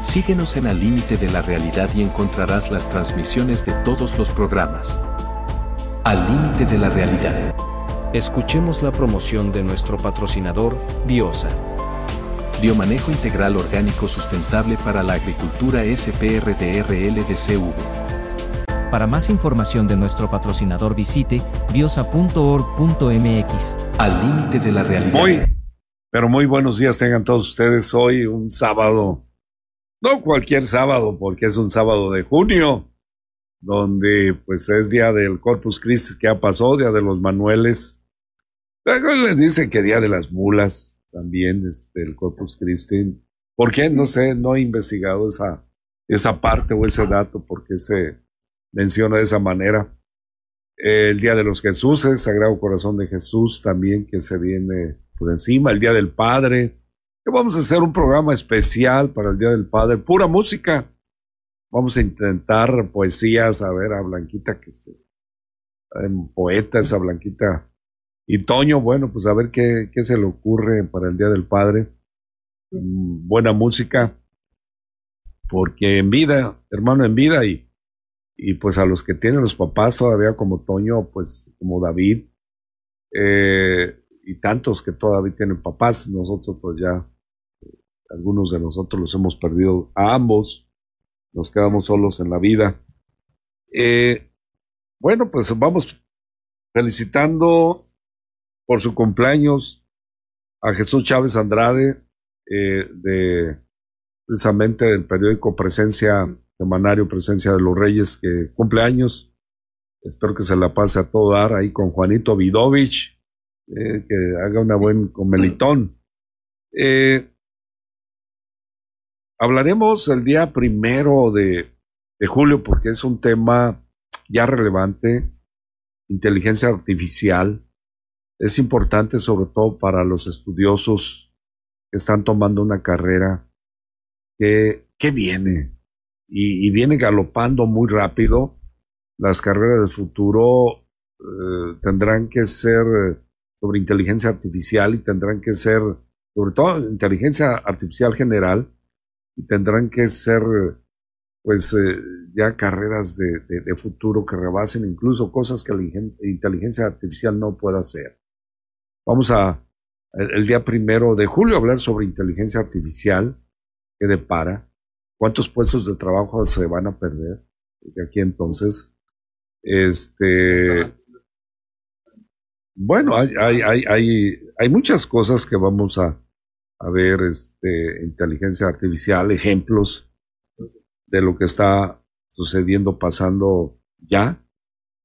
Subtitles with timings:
[0.00, 5.00] Síguenos en Al límite de la realidad y encontrarás las transmisiones de todos los programas.
[6.04, 7.54] Al límite de la realidad.
[8.12, 11.48] Escuchemos la promoción de nuestro patrocinador, Biosa.
[12.60, 17.72] Biomanejo integral orgánico sustentable para la agricultura SPRDRLDCV.
[18.90, 21.42] Para más información de nuestro patrocinador visite
[21.72, 23.78] biosa.org.mx.
[23.98, 25.18] Al límite de la realidad.
[25.18, 25.40] Muy,
[26.10, 29.25] pero muy buenos días tengan todos ustedes hoy, un sábado,
[30.06, 32.88] no cualquier sábado, porque es un sábado de junio,
[33.60, 38.04] donde pues es día del Corpus Christi que ya pasó, día de los Manueles.
[38.84, 43.20] Luego les dicen que día de las mulas, también este, el Corpus Christi.
[43.56, 43.90] ¿Por qué?
[43.90, 45.66] No sé, no he investigado esa,
[46.06, 48.18] esa parte o ese dato, porque se
[48.72, 49.92] menciona de esa manera.
[50.76, 55.30] El Día de los Jesús, el Sagrado Corazón de Jesús también que se viene por
[55.30, 56.78] encima, el Día del Padre,
[57.26, 60.88] que vamos a hacer un programa especial para el Día del Padre, pura música.
[61.72, 64.92] Vamos a intentar poesías, a ver a Blanquita que se
[66.34, 67.68] poeta esa Blanquita
[68.28, 71.88] y Toño, bueno, pues a ver qué, se le ocurre para el Día del Padre.
[72.70, 74.16] Mm, buena música,
[75.48, 77.68] porque en vida, hermano, en vida y,
[78.36, 82.28] y pues a los que tienen los papás todavía como Toño, pues como David,
[83.12, 87.04] eh, y tantos que todavía tienen papás, nosotros pues ya,
[88.10, 90.68] algunos de nosotros los hemos perdido a ambos,
[91.32, 92.80] nos quedamos solos en la vida.
[93.72, 94.30] Eh,
[94.98, 96.02] bueno, pues vamos
[96.72, 97.82] felicitando
[98.66, 99.86] por su cumpleaños
[100.62, 102.02] a Jesús Chávez Andrade,
[102.50, 103.58] eh, de
[104.26, 109.32] precisamente del periódico Presencia, semanario Presencia de los Reyes, que cumple años.
[110.02, 113.20] Espero que se la pase a todo dar ahí con Juanito Vidovich,
[113.68, 116.00] eh, que haga una buen comelitón.
[119.38, 121.72] Hablaremos el día primero de,
[122.26, 123.84] julio porque es un tema
[124.28, 125.30] ya relevante,
[126.08, 127.62] inteligencia artificial
[128.38, 131.34] es importante sobre todo para los estudiosos
[131.90, 133.50] que están tomando una carrera
[134.38, 135.78] que, viene
[136.28, 138.58] y, viene galopando muy rápido.
[139.18, 140.86] Las carreras del futuro
[141.18, 142.84] eh, tendrán que ser
[143.58, 145.80] sobre inteligencia artificial y tendrán que ser
[146.34, 148.75] sobre todo inteligencia artificial general
[149.36, 150.42] y tendrán que ser
[151.46, 152.02] pues eh,
[152.34, 155.82] ya carreras de, futuro que rebasen incluso cosas que la
[156.22, 158.20] inteligencia artificial no pueda hacer.
[159.06, 159.64] Vamos a,
[160.14, 163.40] el, día primero de julio, hablar sobre inteligencia artificial,
[163.96, 164.68] qué depara,
[165.16, 167.46] cuántos puestos de trabajo se van a perder
[167.80, 168.92] de aquí entonces.
[169.62, 170.92] Este,
[172.74, 176.20] bueno, hay, hay, hay, hay muchas cosas que vamos a,
[176.78, 180.10] a ver, este, inteligencia artificial, ejemplos
[181.06, 184.44] de lo que está sucediendo, pasando ya,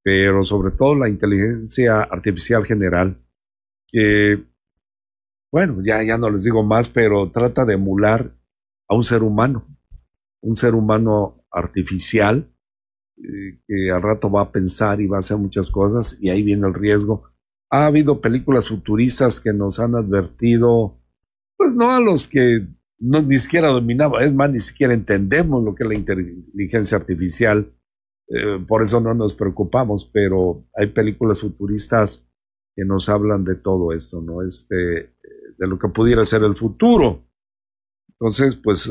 [0.04, 3.24] pero sobre todo la inteligencia artificial general
[3.88, 4.46] que,
[5.52, 8.36] bueno, ya, ya no les digo más, pero trata de emular
[8.88, 9.68] a un ser humano,
[10.42, 12.54] un ser humano artificial,
[13.18, 16.44] eh, que al rato va a pensar y va a hacer muchas cosas, y ahí
[16.44, 17.30] viene el riesgo.
[17.70, 21.01] Ha habido películas futuristas que nos han advertido,
[21.62, 22.68] pues no a los que
[22.98, 27.72] no, ni siquiera dominaba, es más, ni siquiera entendemos lo que es la inteligencia artificial,
[28.30, 32.28] eh, por eso no nos preocupamos, pero hay películas futuristas
[32.76, 34.42] que nos hablan de todo esto, ¿no?
[34.42, 37.28] Este, de lo que pudiera ser el futuro.
[38.10, 38.90] Entonces, pues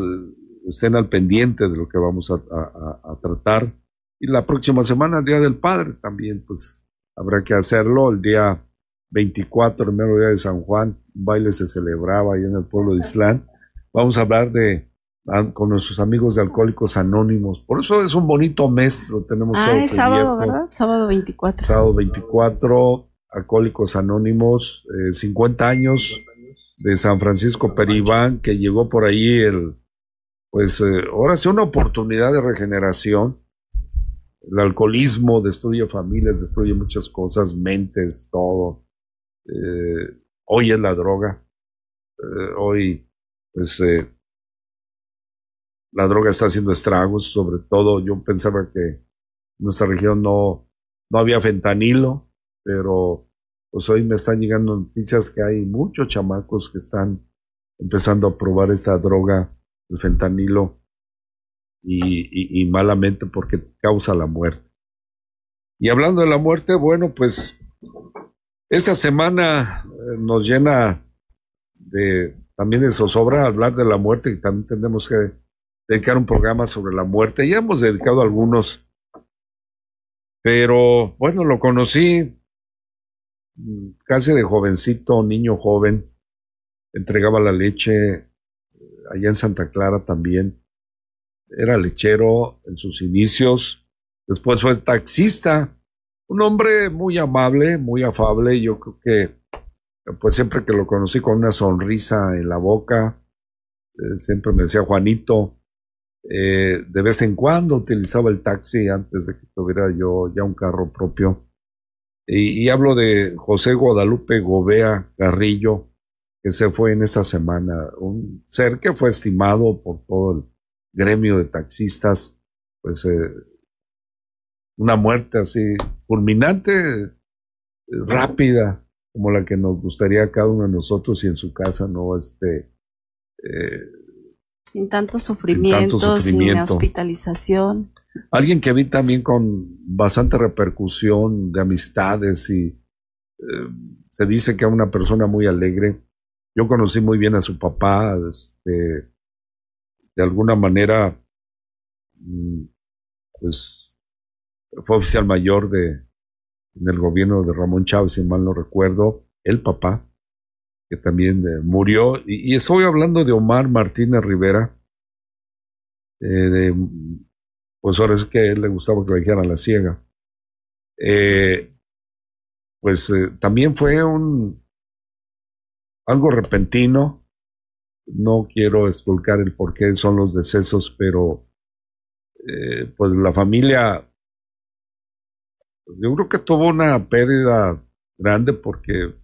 [0.64, 3.74] estén al pendiente de lo que vamos a, a, tratar.
[4.20, 6.86] Y la próxima semana, Día del Padre, también, pues
[7.16, 8.12] habrá que hacerlo.
[8.12, 8.64] El día
[9.10, 12.94] 24, el mero día de San Juan, un baile se celebraba ahí en el pueblo
[12.94, 13.46] de Islán.
[13.92, 14.90] Vamos a hablar de
[15.52, 17.60] con nuestros amigos de Alcohólicos Anónimos.
[17.60, 20.66] Por eso es un bonito mes, lo tenemos ah, todo es sábado, ¿verdad?
[20.70, 21.64] Sábado 24.
[21.64, 26.20] Sábado 24 Alcohólicos Anónimos, eh, 50 años
[26.78, 29.76] de San Francisco Peribán, que llegó por ahí el,
[30.50, 33.38] pues eh, ahora sí una oportunidad de regeneración.
[34.40, 38.84] El alcoholismo destruye familias, destruye muchas cosas, mentes, todo.
[39.50, 41.44] Eh, hoy es la droga.
[42.18, 43.10] Eh, hoy,
[43.52, 44.08] pues, eh,
[45.92, 49.04] la droga está haciendo estragos, sobre todo yo pensaba que
[49.58, 50.70] nuestra región no,
[51.10, 52.30] no había fentanilo,
[52.62, 53.28] pero
[53.72, 57.28] pues hoy me están llegando noticias que hay muchos chamacos que están
[57.78, 59.56] empezando a probar esta droga,
[59.88, 60.80] el fentanilo,
[61.82, 64.70] y malamente porque causa la muerte.
[65.78, 67.59] Y hablando de la muerte, bueno, pues
[68.70, 71.02] esta semana eh, nos llena
[71.74, 75.32] de también de zozobra hablar de la muerte y también tenemos que
[75.88, 77.48] dedicar un programa sobre la muerte.
[77.48, 78.86] Ya hemos dedicado algunos,
[80.42, 82.38] pero bueno, lo conocí
[83.56, 86.14] mm, casi de jovencito, niño joven.
[86.92, 88.26] Entregaba la leche eh,
[89.10, 90.62] allá en Santa Clara también.
[91.48, 93.88] Era lechero en sus inicios.
[94.28, 95.79] Después fue taxista.
[96.30, 98.60] Un hombre muy amable, muy afable.
[98.60, 99.40] Yo creo que
[100.20, 103.20] pues siempre que lo conocí con una sonrisa en la boca,
[103.94, 105.60] eh, siempre me decía Juanito,
[106.22, 110.54] eh, de vez en cuando utilizaba el taxi antes de que tuviera yo ya un
[110.54, 111.48] carro propio.
[112.28, 115.90] Y, hablo de José Guadalupe Gobea Garrillo,
[116.44, 120.44] que se fue en esa semana, un ser que fue estimado por todo el
[120.92, 122.40] gremio de taxistas,
[122.82, 123.34] pues eh,
[124.80, 126.72] una muerte así fulminante,
[127.86, 128.82] rápida,
[129.12, 132.16] como la que nos gustaría a cada uno de nosotros y en su casa, ¿no?
[132.16, 132.72] Este,
[133.42, 133.80] eh,
[134.64, 137.92] sin tanto sufrimiento, sin, hospitalización.
[138.30, 143.68] Alguien que vi también con bastante repercusión de amistades y eh,
[144.10, 146.00] se dice que es una persona muy alegre.
[146.56, 149.12] Yo conocí muy bien a su papá, este,
[150.16, 151.22] de alguna manera,
[152.14, 152.62] mm,
[153.38, 153.89] pues
[154.82, 156.10] fue oficial mayor de,
[156.74, 160.06] en el gobierno de Ramón Chávez, si mal no recuerdo, el papá,
[160.88, 162.16] que también eh, murió.
[162.26, 164.76] Y, estoy hablando de Omar Martínez Rivera,
[166.20, 166.74] eh, de,
[167.80, 170.04] pues ahora es que él le gustaba que le dijeran la ciega.
[170.98, 171.74] Eh,
[172.80, 174.62] pues también fue un
[176.06, 177.26] algo repentino.
[178.06, 181.46] No quiero esculcar el por qué son los decesos, pero
[182.96, 184.09] pues la familia
[185.98, 187.82] yo creo que tuvo una pérdida
[188.18, 189.14] grande porque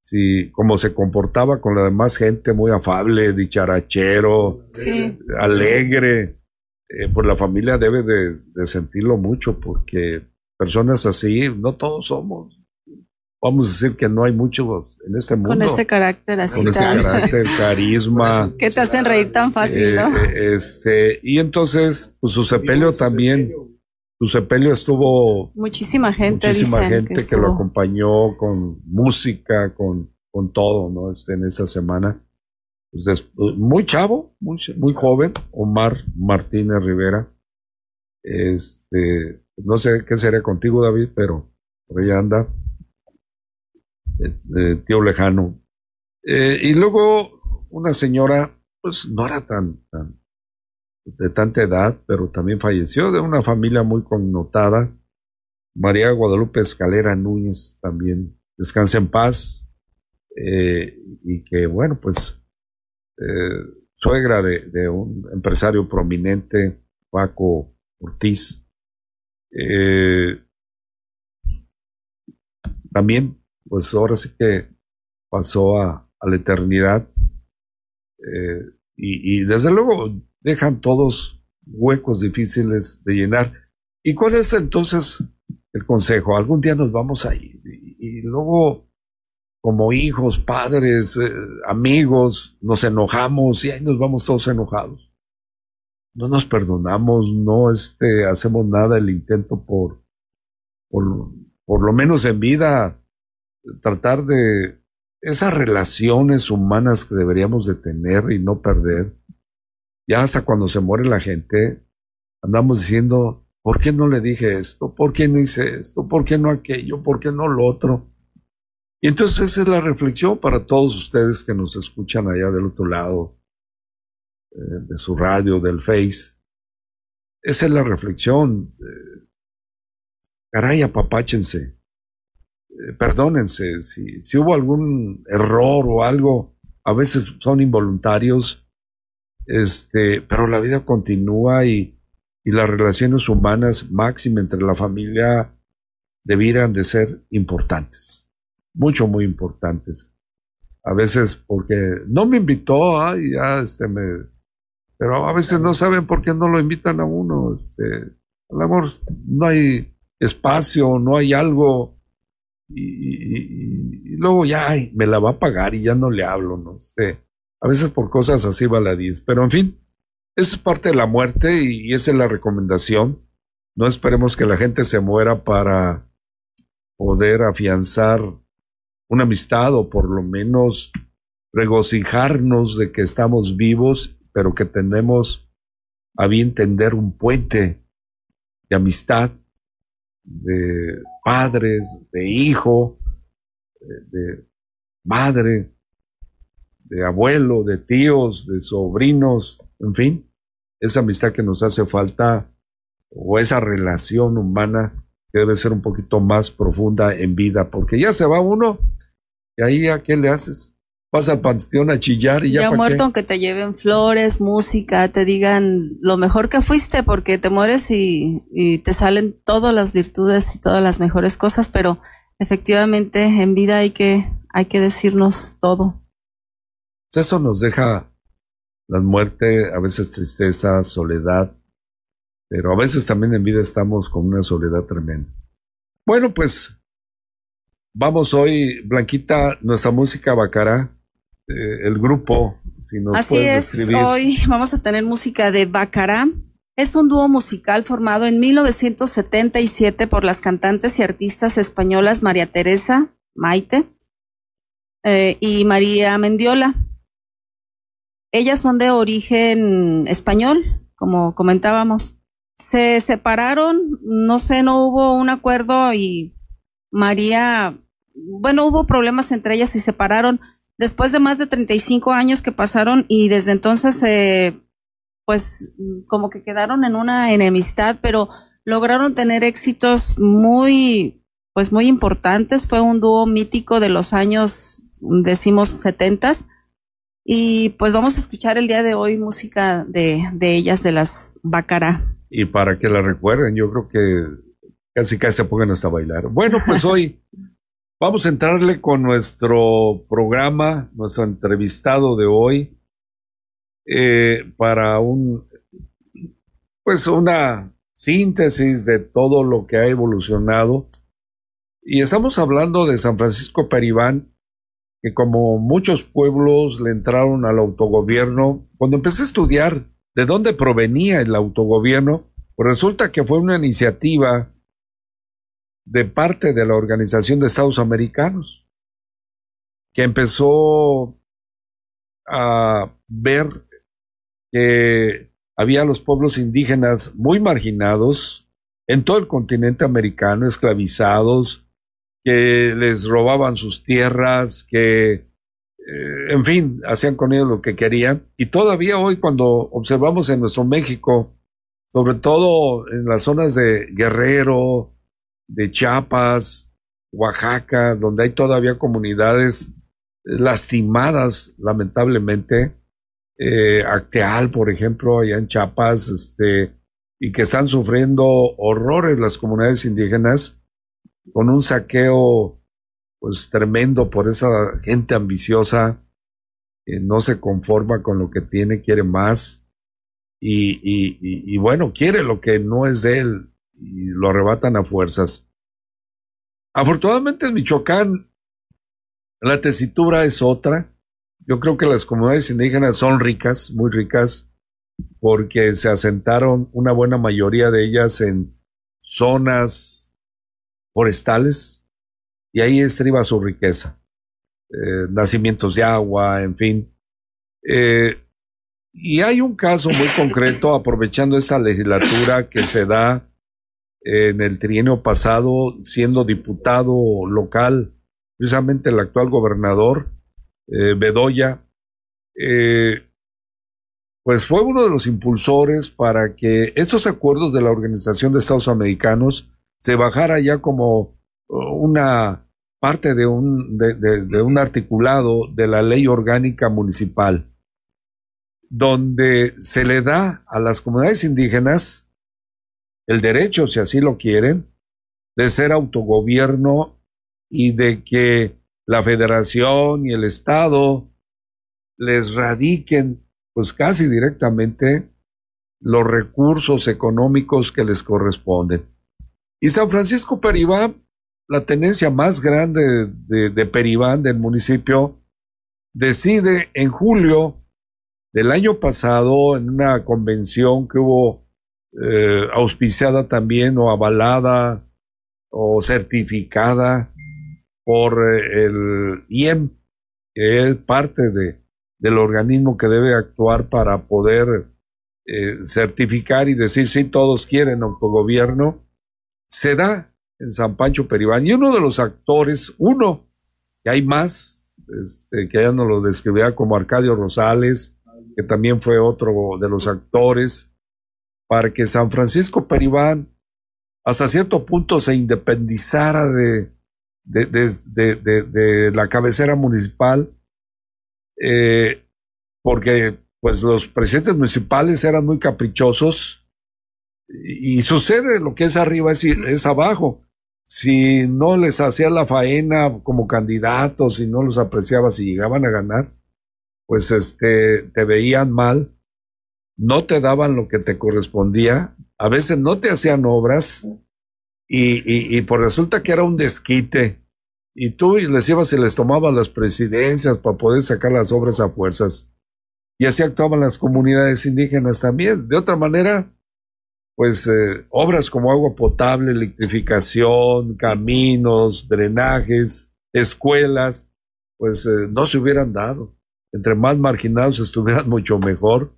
[0.00, 4.66] si como se comportaba con la demás gente muy afable, dicharachero,
[5.38, 6.38] alegre,
[6.88, 10.22] eh, pues la familia debe de, sentirlo mucho porque
[10.58, 12.58] personas así, no todos somos.
[13.40, 15.50] Vamos a decir que no hay muchos en este mundo.
[15.50, 16.56] Con ese carácter así.
[16.56, 18.52] Con ese carácter, carisma.
[18.58, 20.08] que te hacen reír tan fácil, eh, ¿no?
[20.16, 23.52] Eh, este, y entonces, pues su sepelio también
[24.20, 30.90] su sepelio estuvo muchísima gente, muchísima gente que, lo acompañó con música, con, con todo,
[30.90, 31.12] ¿no?
[31.12, 32.24] Este, en esa semana.
[32.90, 37.28] Pues muy chavo, muy, muy joven, Omar Martínez Rivera.
[38.24, 41.52] Este, no sé qué sería contigo, David, pero
[41.86, 42.48] por ahí anda.
[44.86, 45.62] tío lejano.
[46.24, 50.17] Eh, y luego una señora, pues no era tan, tan,
[51.16, 54.94] de tanta edad, pero también falleció de una familia muy connotada.
[55.74, 59.70] María Guadalupe Escalera Núñez también descansa en paz
[60.36, 62.40] eh, y que bueno pues
[63.18, 63.64] eh,
[63.94, 68.64] suegra de, un empresario prominente Paco Ortiz
[69.52, 70.44] eh,
[72.92, 74.68] también pues ahora sí que
[75.30, 77.08] pasó a, la eternidad
[78.96, 80.12] y, y, desde luego
[80.48, 83.52] dejan todos huecos difíciles de llenar.
[84.02, 85.22] ¿Y cuál es entonces
[85.74, 86.36] el consejo?
[86.36, 88.88] Algún día nos vamos a y, luego
[89.60, 91.30] como hijos, padres, eh,
[91.66, 95.12] amigos, nos enojamos y ahí nos vamos todos enojados.
[96.14, 100.02] No nos perdonamos, no este, hacemos nada el intento por,
[100.88, 101.04] por,
[101.66, 102.98] por lo menos en vida,
[103.82, 104.80] tratar de
[105.20, 109.17] esas relaciones humanas que deberíamos de tener y no perder.
[110.08, 111.86] Ya hasta cuando se muere la gente,
[112.42, 114.94] andamos diciendo, ¿por qué no le dije esto?
[114.94, 116.08] ¿Por qué no hice esto?
[116.08, 117.02] ¿Por qué no aquello?
[117.02, 118.10] ¿Por qué no lo otro?
[119.02, 122.86] Y entonces esa es la reflexión para todos ustedes que nos escuchan allá del otro
[122.86, 123.38] lado
[124.50, 126.32] eh, de su radio, del Face.
[127.42, 128.74] Esa es la reflexión.
[128.80, 129.28] Eh,
[130.50, 131.78] caray, apapáchense.
[132.70, 133.82] Eh, perdónense.
[133.82, 138.67] Si, si hubo algún error o algo, a veces son involuntarios
[139.48, 141.98] este, pero la vida continúa y,
[142.44, 145.54] y las relaciones humanas máxima entre la familia
[146.22, 148.30] debieran de ser importantes,
[148.74, 150.14] mucho, muy importantes.
[150.84, 151.76] A veces porque
[152.08, 154.02] no me invitó, ay, ya, este, me,
[154.98, 157.84] pero a veces no saben por qué no lo invitan a uno, este,
[158.50, 158.84] a lo mejor
[159.26, 161.98] no hay espacio, no hay algo,
[162.68, 166.76] y, luego ya me la va a pagar y ya no le hablo, ¿no?
[166.76, 167.27] Este,
[167.60, 169.80] a veces por cosas así baladíes, pero en fin,
[170.36, 173.26] es parte de la muerte y, esa es la recomendación.
[173.74, 176.08] No esperemos que la gente se muera para
[176.96, 178.20] poder afianzar
[179.08, 180.92] una amistad o por lo menos
[181.52, 185.50] regocijarnos de que estamos vivos, pero que tenemos
[186.16, 187.82] a bien tender un puente
[188.68, 189.32] de amistad,
[190.22, 192.98] de padres, de hijo,
[193.80, 194.46] de,
[195.04, 195.72] madre,
[196.88, 200.30] de abuelo, de tíos, de sobrinos, en fin,
[200.80, 202.50] esa amistad que nos hace falta
[203.10, 208.12] o esa relación humana que debe ser un poquito más profunda en vida, porque ya
[208.12, 208.78] se va uno
[209.56, 210.74] y ahí a qué le haces?
[211.10, 212.62] Vas al panteón a chillar y ya.
[212.62, 217.48] Ya muerto, aunque te lleven flores, música, te digan lo mejor que fuiste, porque te
[217.48, 221.98] mueres y, y te salen todas las virtudes y todas las mejores cosas, pero
[222.38, 226.02] efectivamente en vida hay que, hay que decirnos todo.
[227.14, 228.12] Eso nos deja
[228.88, 231.56] la muerte, a veces tristeza, soledad,
[232.48, 235.30] pero a veces también en vida estamos con una soledad tremenda.
[236.06, 236.78] Bueno, pues
[237.94, 240.96] vamos hoy, Blanquita, nuestra música Bacará,
[241.46, 246.28] eh, el grupo, si nos Así es, hoy vamos a tener música de Bacará.
[246.76, 253.14] Es un dúo musical formado en 1977 por las cantantes y artistas españolas María Teresa
[253.34, 253.88] Maite
[255.04, 256.74] eh, y María Mendiola.
[258.32, 260.62] Ellas son de origen español,
[260.94, 262.18] como comentábamos
[262.58, 266.34] se separaron, no sé, no hubo un acuerdo y
[266.90, 267.78] María,
[268.14, 270.40] bueno, hubo problemas entre ellas y se separaron
[270.76, 274.60] después de más de 35 años que pasaron y desde entonces, eh,
[275.24, 275.72] pues
[276.06, 278.28] como que quedaron en una enemistad, pero
[278.64, 282.66] lograron tener éxitos muy, pues muy importantes.
[282.66, 286.48] Fue un dúo mítico de los años, decimos, setentas.
[287.30, 291.34] Y pues vamos a escuchar el día de hoy música de, de ellas, de las
[291.42, 294.24] Bacara y para que la recuerden, yo creo que
[294.94, 296.28] casi casi se pongan hasta bailar.
[296.28, 297.22] Bueno, pues hoy
[298.00, 302.78] vamos a entrarle con nuestro programa, nuestro entrevistado de hoy,
[303.86, 305.48] eh, para un,
[306.84, 310.88] pues una síntesis de todo lo que ha evolucionado.
[311.82, 314.34] Y estamos hablando de San Francisco Peribán,
[315.02, 321.20] que como muchos pueblos le entraron al autogobierno, cuando empecé a estudiar de dónde provenía
[321.20, 322.24] el autogobierno,
[322.56, 324.52] pues resulta que fue una iniciativa
[325.84, 328.68] de parte de la Organización de Estados Americanos,
[329.94, 331.16] que empezó
[332.26, 333.46] a ver
[334.50, 338.50] que había los pueblos indígenas muy marginados
[338.88, 341.67] en todo el continente americano, esclavizados,
[342.24, 345.28] que les robaban sus tierras, que
[345.88, 348.30] eh, en fin, hacían con ellos lo que querían.
[348.36, 351.34] Y todavía hoy cuando observamos en nuestro México,
[351.90, 354.94] sobre todo en las zonas de Guerrero,
[355.48, 356.74] de Chiapas,
[357.10, 359.70] Oaxaca, donde hay todavía comunidades
[360.24, 362.74] lastimadas, lamentablemente,
[363.38, 366.74] eh, Acteal, por ejemplo, allá en Chiapas, este,
[367.18, 368.26] y que están sufriendo
[368.58, 370.60] horrores las comunidades indígenas
[371.32, 372.60] con un saqueo
[373.20, 374.48] pues tremendo por esa
[374.82, 376.04] gente ambiciosa
[376.84, 379.68] que no se conforma con lo que tiene, quiere más
[380.40, 385.48] y, y, bueno, quiere lo que no es de él y lo arrebatan a fuerzas.
[386.72, 388.30] Afortunadamente en Michoacán
[389.40, 390.92] la tesitura es otra.
[391.46, 394.52] Yo creo que las comunidades indígenas son ricas, muy ricas,
[395.20, 398.58] porque se asentaron una buena mayoría de ellas en
[399.00, 400.07] zonas
[400.98, 401.86] forestales,
[402.52, 404.02] y ahí estriba su riqueza.
[404.68, 406.92] Eh, nacimientos de agua, en fin.
[407.62, 408.16] Eh,
[408.92, 413.30] y hay un caso muy concreto, aprovechando esa legislatura que se da
[414.00, 416.92] en el trienio pasado, siendo diputado
[417.28, 417.94] local,
[418.36, 420.10] precisamente el actual gobernador,
[420.66, 421.64] eh, Bedoya,
[424.24, 428.66] pues fue uno de los impulsores para que estos acuerdos de la Organización de Estados
[428.66, 431.18] Americanos se bajara ya como
[431.48, 432.46] una
[432.80, 437.52] parte de un, de, un articulado de la ley orgánica municipal,
[438.68, 442.12] donde se le da a las comunidades indígenas
[443.06, 444.70] el derecho, si así lo quieren,
[445.34, 447.00] de ser autogobierno
[447.48, 451.08] y de que la federación y el Estado
[451.96, 455.10] les radiquen, pues casi directamente,
[455.80, 458.97] los recursos económicos que les corresponden.
[459.60, 461.04] Y San Francisco Peribán,
[461.48, 465.20] la tenencia más grande de, Peribán del municipio,
[465.94, 467.56] decide en julio
[468.32, 471.48] del año pasado, en una convención que hubo
[472.00, 474.86] eh, auspiciada también o avalada
[475.50, 477.12] o certificada
[477.84, 479.70] por eh, el IEM,
[480.34, 481.64] que es parte de,
[481.98, 484.68] del organismo que debe actuar para poder
[485.26, 488.87] eh, certificar y decir si todos quieren autogobierno,
[489.48, 491.46] se da en San Pancho Peribán.
[491.46, 493.28] Y uno de los actores, uno,
[493.82, 494.68] que hay más,
[495.04, 497.96] este, que ya nos lo describía como Arcadio Rosales,
[498.36, 500.72] que también fue otro de los actores,
[501.48, 503.34] para que San Francisco Peribán
[504.04, 506.72] hasta cierto punto se independizara de,
[508.92, 510.32] la cabecera municipal,
[511.40, 512.06] eh,
[512.62, 516.47] porque pues los presidentes municipales eran muy caprichosos
[517.28, 520.24] y, sucede lo que es arriba es, es abajo.
[520.64, 525.70] Si no les hacía la faena como candidatos, si no los apreciaba, si llegaban a
[525.70, 526.14] ganar,
[526.86, 528.94] pues este, te veían mal,
[529.76, 533.86] no te daban lo que te correspondía, a veces no te hacían obras
[534.66, 537.22] y, y, y pues resulta que era un desquite.
[537.74, 541.68] Y tú les ibas y les tomabas las presidencias para poder sacar las obras a
[541.68, 542.28] fuerzas.
[542.98, 545.46] Y así actuaban las comunidades indígenas también.
[545.46, 546.34] De otra manera,
[547.18, 554.08] pues eh, obras como agua potable, electrificación, caminos, drenajes, escuelas,
[554.56, 556.14] pues eh, no se hubieran dado
[556.52, 558.94] entre más marginados estuvieran mucho mejor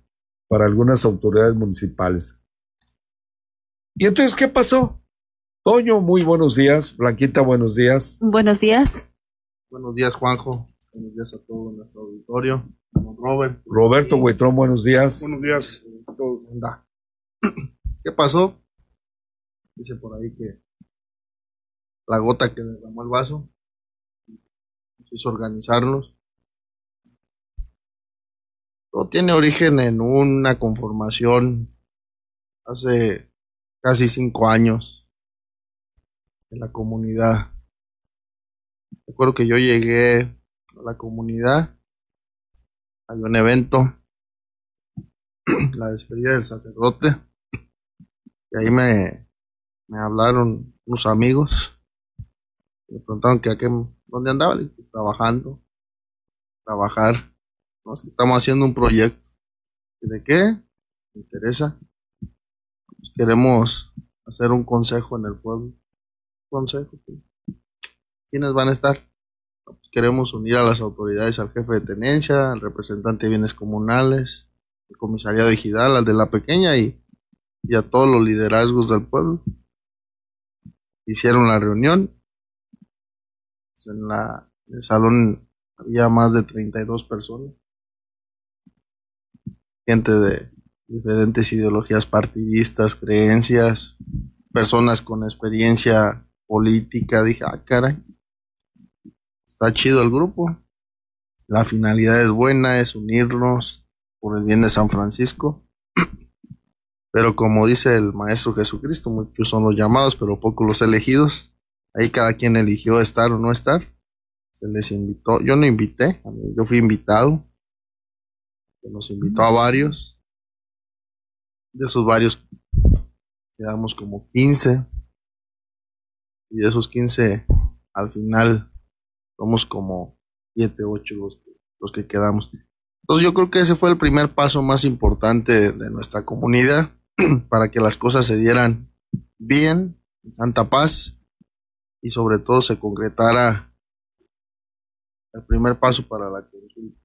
[0.47, 2.37] para algunas autoridades municipales.
[3.95, 5.01] ¿Y entonces qué pasó?
[5.63, 6.95] Toño, muy buenos días.
[6.95, 8.19] Blanquita, buenos días.
[8.21, 9.09] Buenos días.
[9.71, 10.67] Buenos días, Juanjo.
[10.93, 12.63] Buenos días a todo nuestro auditorio.
[12.93, 13.61] Robert.
[13.65, 15.21] Roberto Huitrón, buenos días.
[15.21, 15.83] Buenos días.
[18.03, 18.61] ¿Qué pasó?
[19.75, 20.61] Dice por ahí que
[22.07, 23.49] la gota que derramó el vaso
[25.11, 26.15] hizo organizarnos
[28.91, 31.73] todo tiene origen en una conformación
[32.65, 33.31] hace
[33.81, 35.07] casi cinco años
[36.49, 37.53] en la comunidad.
[39.07, 41.77] Recuerdo que yo llegué a la comunidad,
[43.07, 43.95] había un evento,
[45.77, 47.15] la despedida del sacerdote,
[48.51, 49.27] y ahí me,
[49.87, 51.79] me hablaron unos amigos,
[52.87, 53.57] me preguntaron que a
[54.07, 54.59] dónde andaba,
[54.91, 55.59] trabajando,
[56.65, 57.31] trabajar
[58.05, 59.29] estamos haciendo un proyecto.
[60.01, 60.57] ¿De qué?
[61.13, 61.77] ¿Me interesa?
[62.19, 63.93] Pues queremos
[64.25, 65.73] hacer un consejo en el pueblo.
[66.49, 66.91] Consejo.
[68.29, 68.99] ¿Quiénes van a estar?
[69.63, 74.49] Pues queremos unir a las autoridades, al jefe de tenencia, al representante de bienes comunales,
[74.89, 77.00] al comisariado ejidal, al de la pequeña y,
[77.63, 79.43] y a todos los liderazgos del pueblo.
[81.05, 82.13] Hicieron la reunión.
[83.85, 87.53] En, la, el salón había más de 32 personas
[89.85, 90.49] gente de
[90.87, 93.97] diferentes ideologías partidistas, creencias,
[94.53, 97.23] personas con experiencia política.
[97.23, 97.97] Dije, ah, caray,
[99.47, 100.57] está chido el grupo.
[101.47, 103.85] La finalidad es buena, es unirnos
[104.19, 105.67] por el bien de San Francisco.
[107.11, 111.53] Pero como dice el Maestro Jesucristo, muchos son los llamados, pero pocos los elegidos.
[111.93, 113.81] Ahí cada quien eligió estar o no estar.
[114.53, 115.41] Se les invitó.
[115.41, 116.21] Yo no invité,
[116.55, 117.45] yo fui invitado
[118.81, 120.17] que nos invitó a varios.
[121.73, 122.47] De esos varios
[123.57, 124.85] quedamos como 15.
[126.51, 127.45] Y de esos 15,
[127.93, 128.71] al final,
[129.37, 130.17] somos como
[130.55, 131.41] 7, 8 los,
[131.79, 132.51] los que quedamos.
[133.03, 136.91] Entonces yo creo que ese fue el primer paso más importante de nuestra comunidad
[137.49, 138.91] para que las cosas se dieran
[139.37, 141.17] bien, en santa paz,
[142.01, 143.73] y sobre todo se concretara
[145.33, 147.01] el primer paso para la consulta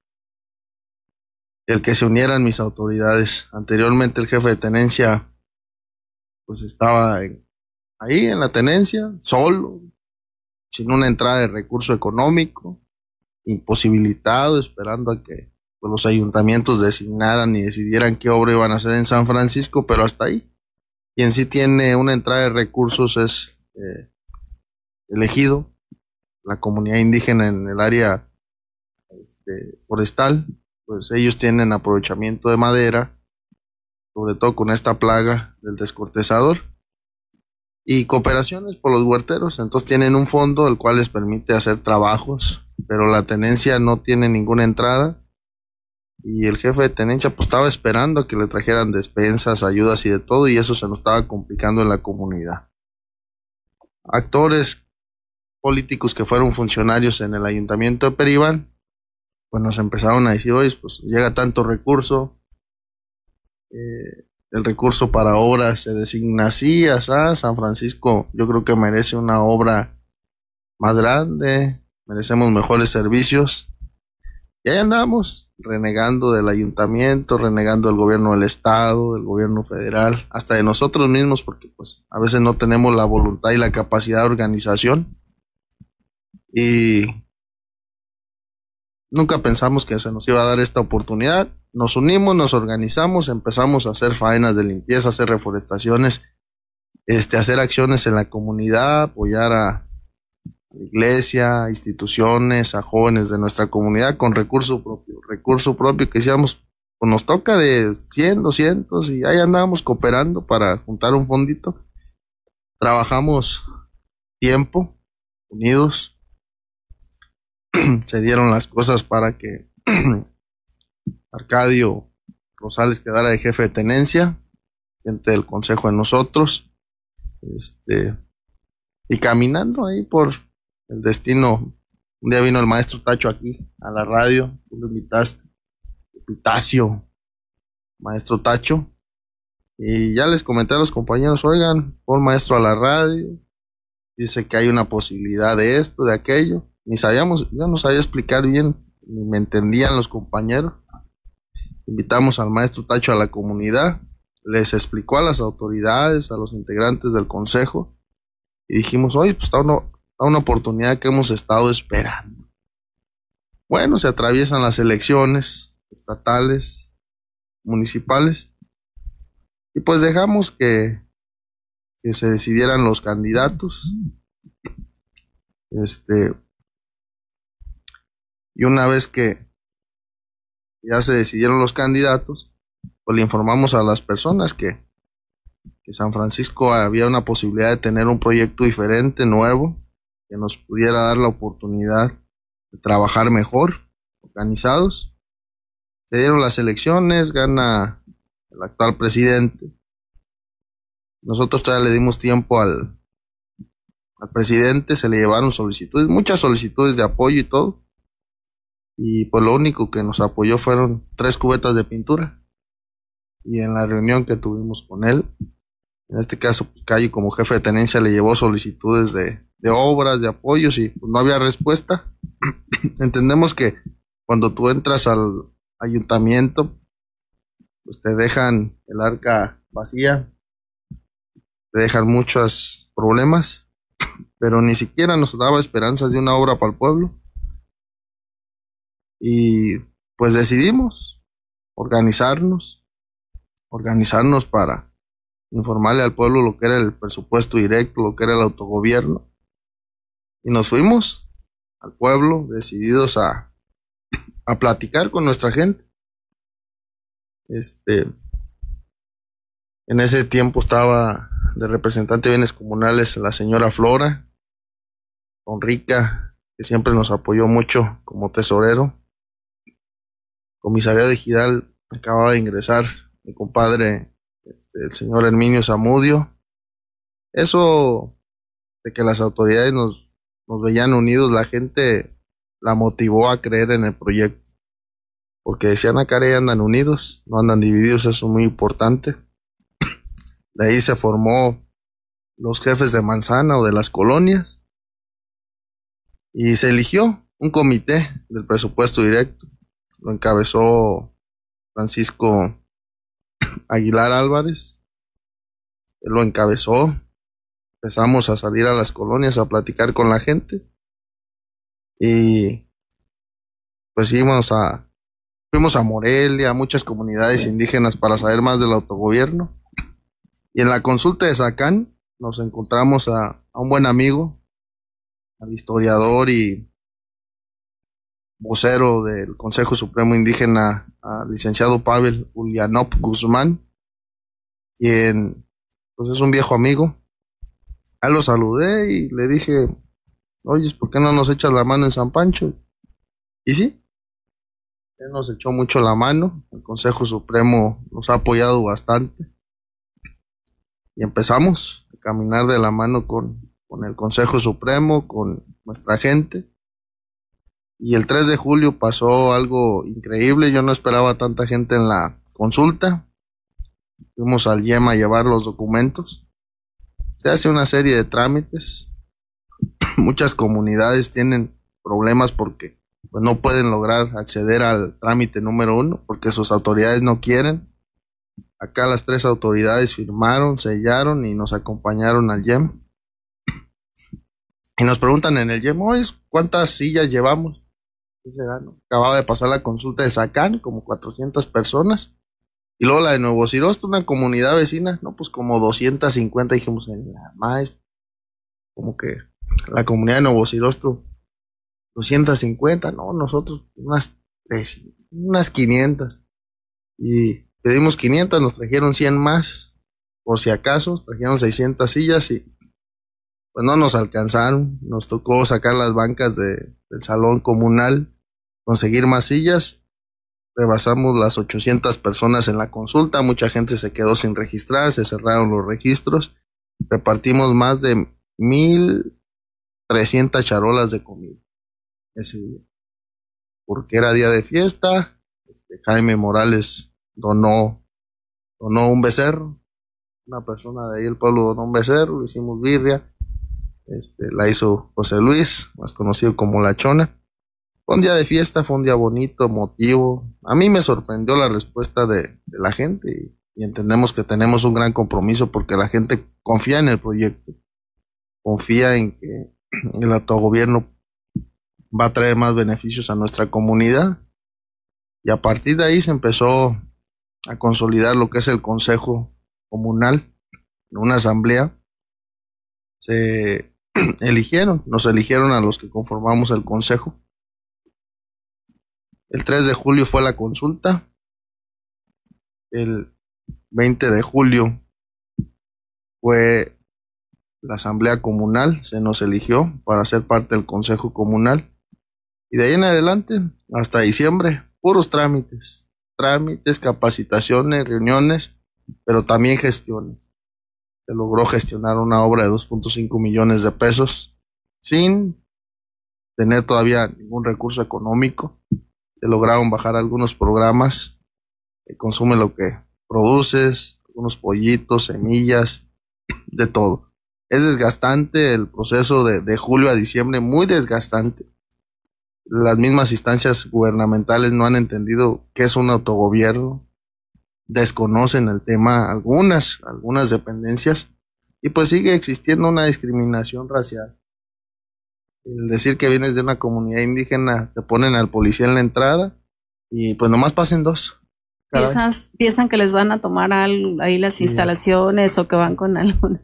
[1.66, 3.48] el que se unieran mis autoridades.
[3.52, 5.28] Anteriormente el jefe de tenencia
[6.46, 9.80] pues estaba ahí en la tenencia, solo,
[10.70, 12.80] sin una entrada de recurso económico,
[13.44, 15.52] imposibilitado, esperando a que
[15.88, 20.26] los ayuntamientos designaran y decidieran qué obra iban a hacer en San Francisco, pero hasta
[20.26, 20.48] ahí.
[21.14, 24.10] Quien sí tiene una entrada de recursos es eh,
[25.08, 25.70] elegido,
[26.44, 28.28] la comunidad indígena en el área
[29.10, 30.46] este, forestal,
[30.84, 33.18] pues ellos tienen aprovechamiento de madera,
[34.14, 36.58] sobre todo con esta plaga del descortezador,
[37.84, 39.58] y cooperaciones por los huerteros.
[39.58, 44.28] Entonces tienen un fondo el cual les permite hacer trabajos, pero la tenencia no tiene
[44.28, 45.22] ninguna entrada
[46.28, 50.18] y el jefe de tenencia pues estaba esperando que le trajeran despensas, ayudas y de
[50.18, 52.68] todo y eso se nos estaba complicando en la comunidad.
[54.02, 54.84] Actores
[55.60, 58.74] políticos que fueron funcionarios en el ayuntamiento de Peribán,
[59.50, 62.36] pues nos empezaron a decir, oye, pues llega tanto recurso,
[63.70, 69.14] eh, el recurso para obras se designa así, así, San Francisco yo creo que merece
[69.14, 69.96] una obra
[70.80, 73.68] más grande, merecemos mejores servicios.
[74.66, 80.54] Y ahí andamos, renegando del ayuntamiento, renegando del gobierno del estado, del gobierno federal, hasta
[80.54, 84.26] de nosotros mismos, porque pues a veces no tenemos la voluntad y la capacidad de
[84.26, 85.20] organización.
[86.52, 87.04] Y
[89.08, 91.46] nunca pensamos que se nos iba a dar esta oportunidad.
[91.72, 96.22] Nos unimos, nos organizamos, empezamos a hacer faenas de limpieza, hacer reforestaciones,
[97.06, 99.85] este, hacer acciones en la comunidad, apoyar a,
[100.80, 106.62] iglesia, instituciones, a jóvenes de nuestra comunidad con recurso propio, recurso propio que decíamos,
[106.98, 111.84] pues nos toca de 100, 200 y ahí andábamos cooperando para juntar un fondito.
[112.78, 113.64] Trabajamos
[114.40, 114.98] tiempo,
[115.48, 116.18] unidos.
[118.06, 119.70] Se dieron las cosas para que
[121.32, 122.10] Arcadio
[122.56, 124.40] Rosales quedara de jefe de tenencia,
[125.02, 126.72] gente del consejo de nosotros.
[127.54, 128.16] Este,
[129.08, 130.45] y caminando ahí por
[130.88, 131.72] el destino.
[132.20, 135.44] Un día vino el maestro Tacho aquí a la radio, tú lo invitaste,
[136.26, 137.08] Pitacio,
[137.98, 138.90] maestro Tacho,
[139.78, 143.38] y ya les comenté a los compañeros, oigan, pon maestro a la radio,
[144.16, 148.46] dice que hay una posibilidad de esto, de aquello, ni sabíamos, yo no sabía explicar
[148.46, 150.72] bien, ni me entendían los compañeros.
[151.86, 154.00] Invitamos al maestro Tacho a la comunidad,
[154.42, 157.96] les explicó a las autoridades, a los integrantes del consejo,
[158.68, 159.92] y dijimos, oye, pues está uno,
[160.24, 162.48] una oportunidad que hemos estado esperando.
[163.68, 166.92] Bueno, se atraviesan las elecciones estatales,
[167.64, 168.52] municipales,
[169.74, 171.02] y pues dejamos que,
[172.00, 173.92] que se decidieran los candidatos.
[175.70, 176.34] Este,
[178.54, 179.46] y una vez que
[180.82, 182.54] ya se decidieron los candidatos,
[183.04, 184.82] pues le informamos a las personas que,
[185.82, 189.76] que San Francisco había una posibilidad de tener un proyecto diferente, nuevo,
[190.28, 192.12] que nos pudiera dar la oportunidad
[192.72, 193.88] de trabajar mejor,
[194.20, 195.14] organizados.
[196.10, 198.02] Se dieron las elecciones, gana
[198.50, 199.72] el actual presidente.
[201.22, 202.98] Nosotros todavía le dimos tiempo al,
[204.18, 207.84] al presidente, se le llevaron solicitudes, muchas solicitudes de apoyo y todo.
[208.96, 212.42] Y pues lo único que nos apoyó fueron tres cubetas de pintura.
[213.44, 215.24] Y en la reunión que tuvimos con él,
[216.08, 220.20] en este caso, pues, Calle como jefe de tenencia le llevó solicitudes de de obras,
[220.20, 222.12] de apoyos y pues, no había respuesta.
[222.98, 223.76] Entendemos que
[224.26, 226.78] cuando tú entras al ayuntamiento,
[227.84, 230.32] pues te dejan el arca vacía,
[231.72, 233.68] te dejan muchos problemas,
[234.38, 237.14] pero ni siquiera nos daba esperanzas de una obra para el pueblo.
[239.18, 239.78] Y
[240.16, 241.22] pues decidimos
[241.74, 242.84] organizarnos,
[243.70, 244.92] organizarnos para
[245.50, 249.30] informarle al pueblo lo que era el presupuesto directo, lo que era el autogobierno
[250.46, 251.28] y nos fuimos
[251.80, 253.52] al pueblo decididos a,
[254.46, 255.84] a platicar con nuestra gente.
[257.48, 258.06] Este,
[259.88, 264.30] en ese tiempo estaba de representante de bienes comunales la señora Flora,
[265.44, 268.96] con Rica, que siempre nos apoyó mucho como tesorero.
[270.60, 272.84] Comisaría de Gidal acababa de ingresar
[273.24, 276.38] mi compadre, este, el señor Herminio Zamudio.
[277.32, 278.16] Eso
[278.84, 280.05] de que las autoridades nos
[280.48, 282.16] nos veían unidos, la gente
[282.60, 284.50] la motivó a creer en el proyecto.
[285.42, 289.14] Porque decían acá andan unidos, no andan divididos, eso es muy importante.
[290.54, 291.64] De ahí se formó
[292.36, 294.60] los jefes de manzana o de las colonias.
[296.32, 299.46] Y se eligió un comité del presupuesto directo.
[299.98, 301.14] Lo encabezó
[301.72, 302.60] Francisco
[303.68, 304.80] Aguilar Álvarez.
[306.00, 306.94] Él lo encabezó
[307.86, 310.68] empezamos a salir a las colonias a platicar con la gente.
[312.00, 312.66] Y
[313.94, 314.90] pues íbamos a
[315.52, 319.56] fuimos a Morelia, a muchas comunidades indígenas para saber más del autogobierno.
[320.52, 324.36] Y en la consulta de Sacán nos encontramos a, un buen amigo,
[325.38, 326.68] al historiador y
[328.40, 333.64] vocero del Consejo Supremo Indígena, al licenciado Pavel Ulianop Guzmán,
[334.76, 335.46] quien
[335.94, 336.96] pues es un viejo amigo
[338.02, 339.68] lo saludé y le dije,
[340.44, 342.54] oye, ¿por qué no nos echas la mano en San Pancho?
[343.44, 343.82] Y sí,
[344.98, 349.30] Él nos echó mucho la mano, el Consejo Supremo nos ha apoyado bastante.
[350.94, 356.50] Y empezamos a caminar de la mano con, con el Consejo Supremo, con nuestra gente.
[357.78, 362.18] Y el 3 de julio pasó algo increíble, yo no esperaba tanta gente en la
[362.32, 363.06] consulta.
[364.14, 366.25] Fuimos al YEMA a llevar los documentos.
[367.16, 368.92] Se hace una serie de trámites.
[369.96, 372.78] Muchas comunidades tienen problemas porque
[373.10, 377.72] pues, no pueden lograr acceder al trámite número uno porque sus autoridades no quieren.
[378.58, 382.82] Acá las tres autoridades firmaron, sellaron y nos acompañaron al YEM.
[384.78, 385.80] Y nos preguntan en el YEM,
[386.28, 387.64] ¿cuántas sillas llevamos?
[388.90, 392.14] Acababa de pasar la consulta de Sacán, como 400 personas.
[392.78, 396.88] Y luego la de Nuevo Cirosto, una comunidad vecina, no, pues como 250, dijimos,
[397.34, 397.78] más,
[398.74, 399.16] como que
[399.68, 401.04] la comunidad de Nuevo Cirosto,
[401.94, 404.18] 250, no, nosotros unas,
[405.10, 406.22] unas 500.
[406.98, 409.74] Y pedimos 500, nos trajeron 100 más,
[410.22, 412.40] por si acaso, trajeron 600 sillas y
[413.52, 418.14] pues no nos alcanzaron, nos tocó sacar las bancas de, del salón comunal,
[418.64, 419.82] conseguir más sillas
[420.56, 425.50] rebasamos las 800 personas en la consulta, mucha gente se quedó sin registrar, se cerraron
[425.50, 426.34] los registros,
[426.88, 431.38] repartimos más de 1.300 charolas de comida
[432.14, 432.60] ese día,
[433.66, 437.86] porque era día de fiesta, este, Jaime Morales donó,
[438.58, 439.60] donó un becerro,
[440.26, 443.14] una persona de ahí el pueblo donó un becerro, lo hicimos birria,
[443.86, 447.15] este, la hizo José Luis, más conocido como La Chona,
[447.86, 450.28] fue un día de fiesta, fue un día bonito, emotivo.
[450.42, 454.92] A mí me sorprendió la respuesta de, la gente y, entendemos que tenemos un gran
[454.92, 457.52] compromiso porque la gente confía en el proyecto,
[458.42, 459.54] confía en que
[460.00, 460.92] el autogobierno
[461.98, 464.18] va a traer más beneficios a nuestra comunidad.
[465.22, 466.76] Y a partir de ahí se empezó
[467.48, 469.32] a consolidar lo que es el Consejo
[469.68, 470.34] Comunal,
[470.90, 471.80] en una asamblea.
[472.98, 473.72] Se
[474.20, 477.14] eligieron, nos eligieron a los que conformamos el Consejo
[479.30, 481.08] el 3 de julio fue la consulta.
[482.70, 483.12] El
[483.70, 484.80] 20 de julio
[486.20, 486.76] fue
[487.62, 491.72] la asamblea comunal, se nos eligió para ser parte del consejo comunal.
[492.50, 493.34] Y de ahí en adelante,
[493.72, 495.88] hasta diciembre, puros trámites.
[496.16, 498.56] Trámites, capacitaciones, reuniones,
[499.04, 500.16] pero también gestiones.
[501.06, 504.36] Se logró gestionar una obra de 2.5 millones de pesos
[504.82, 505.44] sin
[506.36, 508.60] tener todavía ningún recurso económico
[509.20, 511.18] lograron bajar algunos programas
[511.86, 515.86] que consume lo que produces, algunos pollitos, semillas,
[516.46, 517.12] de todo.
[517.48, 521.46] Es desgastante el proceso de, de julio a diciembre, muy desgastante.
[522.44, 526.86] Las mismas instancias gubernamentales no han entendido qué es un autogobierno,
[527.66, 531.08] desconocen el tema algunas, algunas dependencias,
[531.62, 534.16] y pues sigue existiendo una discriminación racial
[535.46, 539.38] el decir que vienes de una comunidad indígena, te ponen al policía en la entrada
[539.90, 541.20] y pues nomás pasen dos.
[542.38, 546.40] Piensan, que les van a tomar ahí las instalaciones o que van con alguna.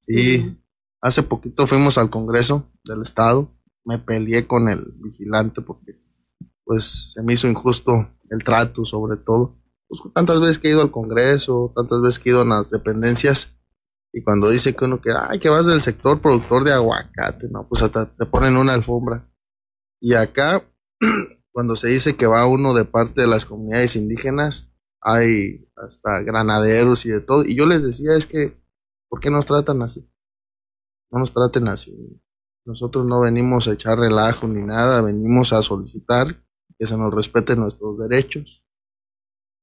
[0.00, 0.56] Sí,
[1.00, 3.50] hace poquito fuimos al Congreso del Estado,
[3.84, 5.94] me peleé con el vigilante porque
[6.64, 9.56] pues se me hizo injusto el trato sobre todo.
[9.88, 12.70] Pues, tantas veces que he ido al Congreso, tantas veces que he ido a las
[12.70, 13.54] dependencias,
[14.16, 17.66] y cuando dice que uno que, ay, que vas del sector productor de aguacate, no,
[17.68, 19.28] pues hasta te ponen una alfombra.
[20.00, 20.62] Y acá,
[21.52, 27.04] cuando se dice que va uno de parte de las comunidades indígenas, hay hasta granaderos
[27.06, 27.44] y de todo.
[27.44, 28.56] Y yo les decía, es que,
[29.08, 30.08] ¿por qué nos tratan así?
[31.10, 31.92] No nos traten así.
[32.64, 36.40] Nosotros no venimos a echar relajo ni nada, venimos a solicitar
[36.78, 38.64] que se nos respeten nuestros derechos,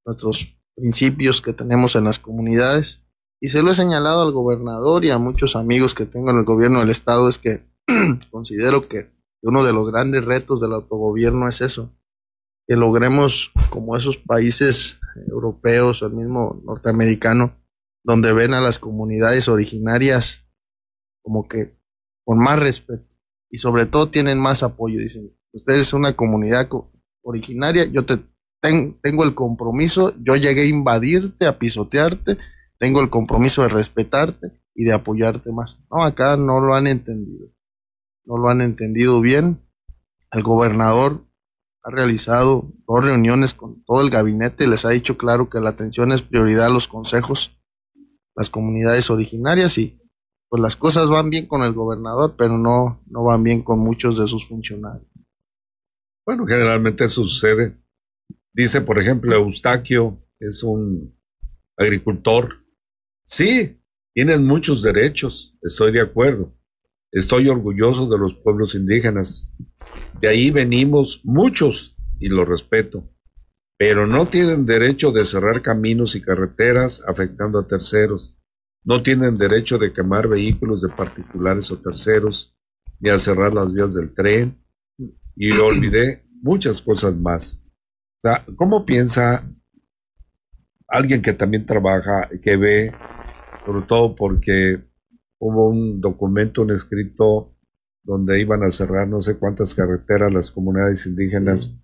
[0.05, 3.05] nuestros principios que tenemos en las comunidades
[3.41, 6.45] y se lo he señalado al gobernador y a muchos amigos que tengo en el
[6.45, 7.63] gobierno del estado, es que
[8.31, 9.09] considero que
[9.41, 11.91] uno de los grandes retos del autogobierno es eso,
[12.67, 17.57] que logremos como esos países europeos o el mismo norteamericano,
[18.03, 20.47] donde ven a las comunidades originarias
[21.23, 21.75] como que
[22.23, 23.15] con más respeto
[23.49, 24.99] y sobre todo tienen más apoyo.
[24.99, 26.69] Dicen, ustedes son una comunidad
[27.23, 28.19] originaria, yo te
[28.61, 32.37] tengo el compromiso, yo llegué a invadirte, a pisotearte,
[32.81, 35.79] tengo el compromiso de respetarte y de apoyarte más.
[35.91, 37.49] No, acá no lo han entendido.
[38.25, 39.61] No lo han entendido bien.
[40.31, 41.27] El gobernador
[41.83, 45.69] ha realizado dos reuniones con todo el gabinete y les ha dicho claro que la
[45.69, 47.55] atención es prioridad a los consejos,
[48.35, 50.01] las comunidades originarias y
[50.49, 54.17] pues las cosas van bien con el gobernador, pero no, no van bien con muchos
[54.17, 55.05] de sus funcionarios.
[56.25, 57.77] Bueno, generalmente sucede.
[58.51, 61.15] Dice, por ejemplo, Eustaquio es un
[61.77, 62.60] agricultor.
[63.31, 63.81] Sí,
[64.13, 66.53] tienen muchos derechos, estoy de acuerdo.
[67.13, 69.55] Estoy orgulloso de los pueblos indígenas.
[70.19, 73.09] De ahí venimos muchos y lo respeto.
[73.77, 78.37] Pero no tienen derecho de cerrar caminos y carreteras afectando a terceros.
[78.83, 82.53] No tienen derecho de quemar vehículos de particulares o terceros,
[82.99, 84.61] ni a cerrar las vías del tren.
[85.37, 87.63] Y olvidé muchas cosas más.
[88.57, 89.49] ¿cómo piensa
[90.85, 92.93] alguien que también trabaja, que ve,
[93.65, 94.83] sobre todo porque
[95.39, 97.55] hubo un documento, un escrito
[98.03, 101.75] donde iban a cerrar no sé cuántas carreteras las comunidades indígenas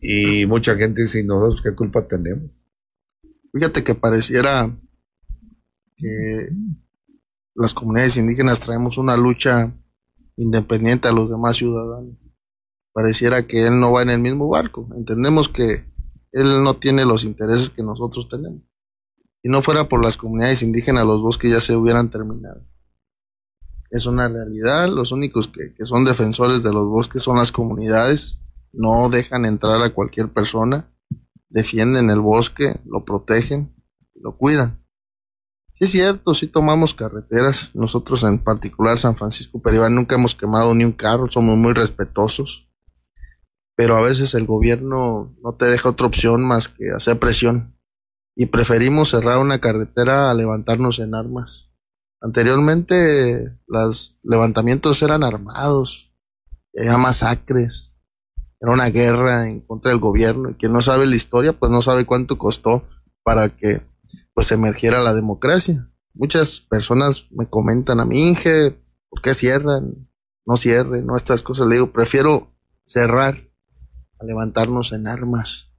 [0.00, 2.50] y mucha gente dice, ¿y nosotros qué culpa tenemos?
[3.52, 4.70] Fíjate que pareciera
[5.96, 6.48] que
[7.54, 9.74] las comunidades indígenas traemos una lucha
[10.36, 12.16] independiente a los demás ciudadanos.
[12.92, 14.88] Pareciera que él no va en el mismo barco.
[14.96, 15.84] Entendemos que
[16.30, 18.62] él no tiene los intereses que nosotros tenemos.
[19.42, 22.66] Si no fuera por las comunidades indígenas, los bosques ya se hubieran terminado.
[23.90, 28.40] Es una realidad, los únicos que, que son defensores de los bosques son las comunidades,
[28.72, 30.92] no dejan entrar a cualquier persona,
[31.48, 33.74] defienden el bosque, lo protegen,
[34.14, 34.84] lo cuidan.
[35.72, 40.74] Sí es cierto, sí tomamos carreteras, nosotros en particular San Francisco Peribán nunca hemos quemado
[40.74, 42.68] ni un carro, somos muy respetuosos
[43.78, 47.77] pero a veces el gobierno no te deja otra opción más que hacer presión.
[48.40, 51.72] Y preferimos cerrar una carretera a levantarnos en armas.
[52.20, 56.14] Anteriormente los levantamientos eran armados,
[56.78, 57.98] había masacres,
[58.60, 60.50] era una guerra en contra del gobierno.
[60.50, 62.84] Y quien no sabe la historia, pues no sabe cuánto costó
[63.24, 63.80] para que
[64.34, 65.90] pues emergiera la democracia.
[66.14, 70.08] Muchas personas me comentan a mí, Inge, ¿por qué cierran?
[70.46, 71.66] No cierren, no estas cosas.
[71.66, 72.52] Le digo, prefiero
[72.84, 73.36] cerrar
[74.20, 75.72] a levantarnos en armas,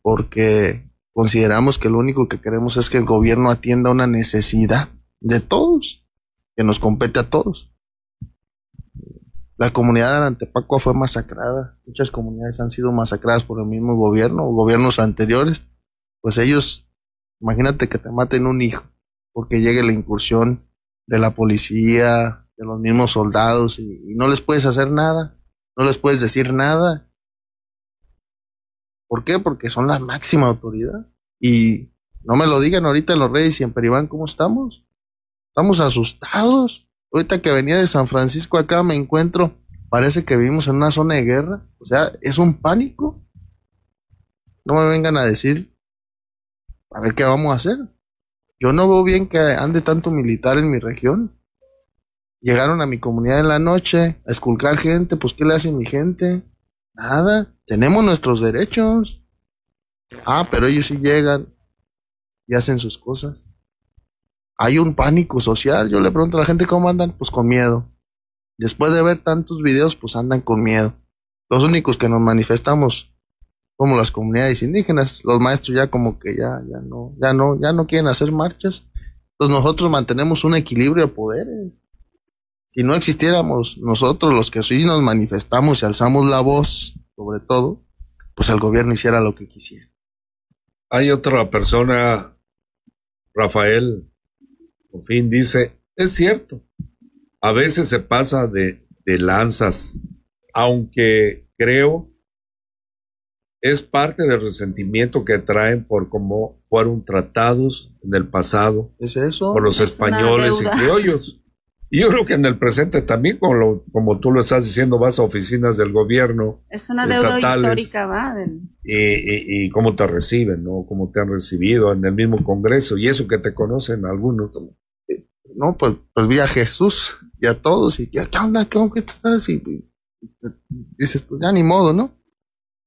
[0.00, 5.40] porque consideramos que lo único que queremos es que el gobierno atienda una necesidad de
[5.40, 6.06] todos,
[6.54, 7.74] que nos compete a todos.
[9.56, 14.44] La comunidad de Antepacua fue masacrada, muchas comunidades han sido masacradas por el mismo gobierno
[14.44, 15.64] o gobiernos anteriores,
[16.20, 16.86] pues ellos,
[17.40, 18.84] imagínate que te maten un hijo,
[19.32, 20.68] porque llegue la incursión
[21.06, 25.40] de la policía, de los mismos soldados y no les puedes hacer nada,
[25.78, 27.05] no les puedes decir nada
[29.08, 29.38] ¿Por qué?
[29.38, 31.06] Porque son la máxima autoridad.
[31.40, 31.92] Y
[32.22, 34.84] no me lo digan ahorita los Reyes y en Peribán, ¿cómo estamos?
[35.48, 36.88] Estamos asustados.
[37.12, 39.54] Ahorita que venía de San Francisco acá me encuentro,
[39.88, 41.66] parece que vivimos en una zona de guerra.
[41.78, 43.22] O sea, es un pánico.
[44.64, 45.72] No me vengan a decir,
[46.90, 47.78] a ver qué vamos a hacer.
[48.58, 51.38] Yo no veo bien que ande tanto militar en mi región.
[52.40, 55.84] Llegaron a mi comunidad en la noche a esculcar gente, pues ¿qué le hacen mi
[55.84, 56.42] gente?
[56.96, 59.22] Nada, tenemos nuestros derechos.
[60.24, 61.54] Ah, pero ellos sí llegan
[62.46, 63.44] y hacen sus cosas.
[64.58, 65.90] Hay un pánico social.
[65.90, 67.92] Yo le pregunto a la gente cómo andan, pues con miedo.
[68.56, 70.94] Después de ver tantos videos, pues andan con miedo.
[71.50, 73.12] Los únicos que nos manifestamos
[73.76, 77.74] como las comunidades indígenas, los maestros ya como que ya, ya no, ya no, ya
[77.74, 78.88] no quieren hacer marchas.
[79.32, 81.72] Entonces nosotros mantenemos un equilibrio de poderes
[82.76, 87.82] si no existiéramos nosotros los que sí nos manifestamos y alzamos la voz, sobre todo,
[88.34, 89.90] pues el gobierno hiciera lo que quisiera.
[90.90, 92.36] Hay otra persona,
[93.32, 94.12] Rafael,
[94.90, 96.62] por fin dice, es cierto,
[97.40, 99.98] a veces se pasa de, de lanzas,
[100.52, 102.10] aunque creo
[103.62, 109.54] es parte del resentimiento que traen por cómo fueron tratados en el pasado ¿Es eso?
[109.54, 111.40] por los españoles y criollos.
[111.88, 115.18] Y yo creo que en el presente también, como, como tú lo estás diciendo, vas
[115.18, 116.64] a oficinas del gobierno.
[116.68, 118.34] Es una deuda histórica, ¿va?
[118.82, 120.84] Y, y, cómo te reciben, ¿no?
[120.88, 122.98] Cómo te han recibido en el mismo Congreso.
[122.98, 124.50] Y eso que te conocen algunos.
[125.54, 128.00] No, pues, pues vi a Jesús y a todos.
[128.00, 128.64] Y ya, ¿qué onda?
[128.64, 129.48] ¿Cómo que estás?
[129.48, 129.62] Y,
[130.98, 132.12] dices tú, ya ni modo, ¿no?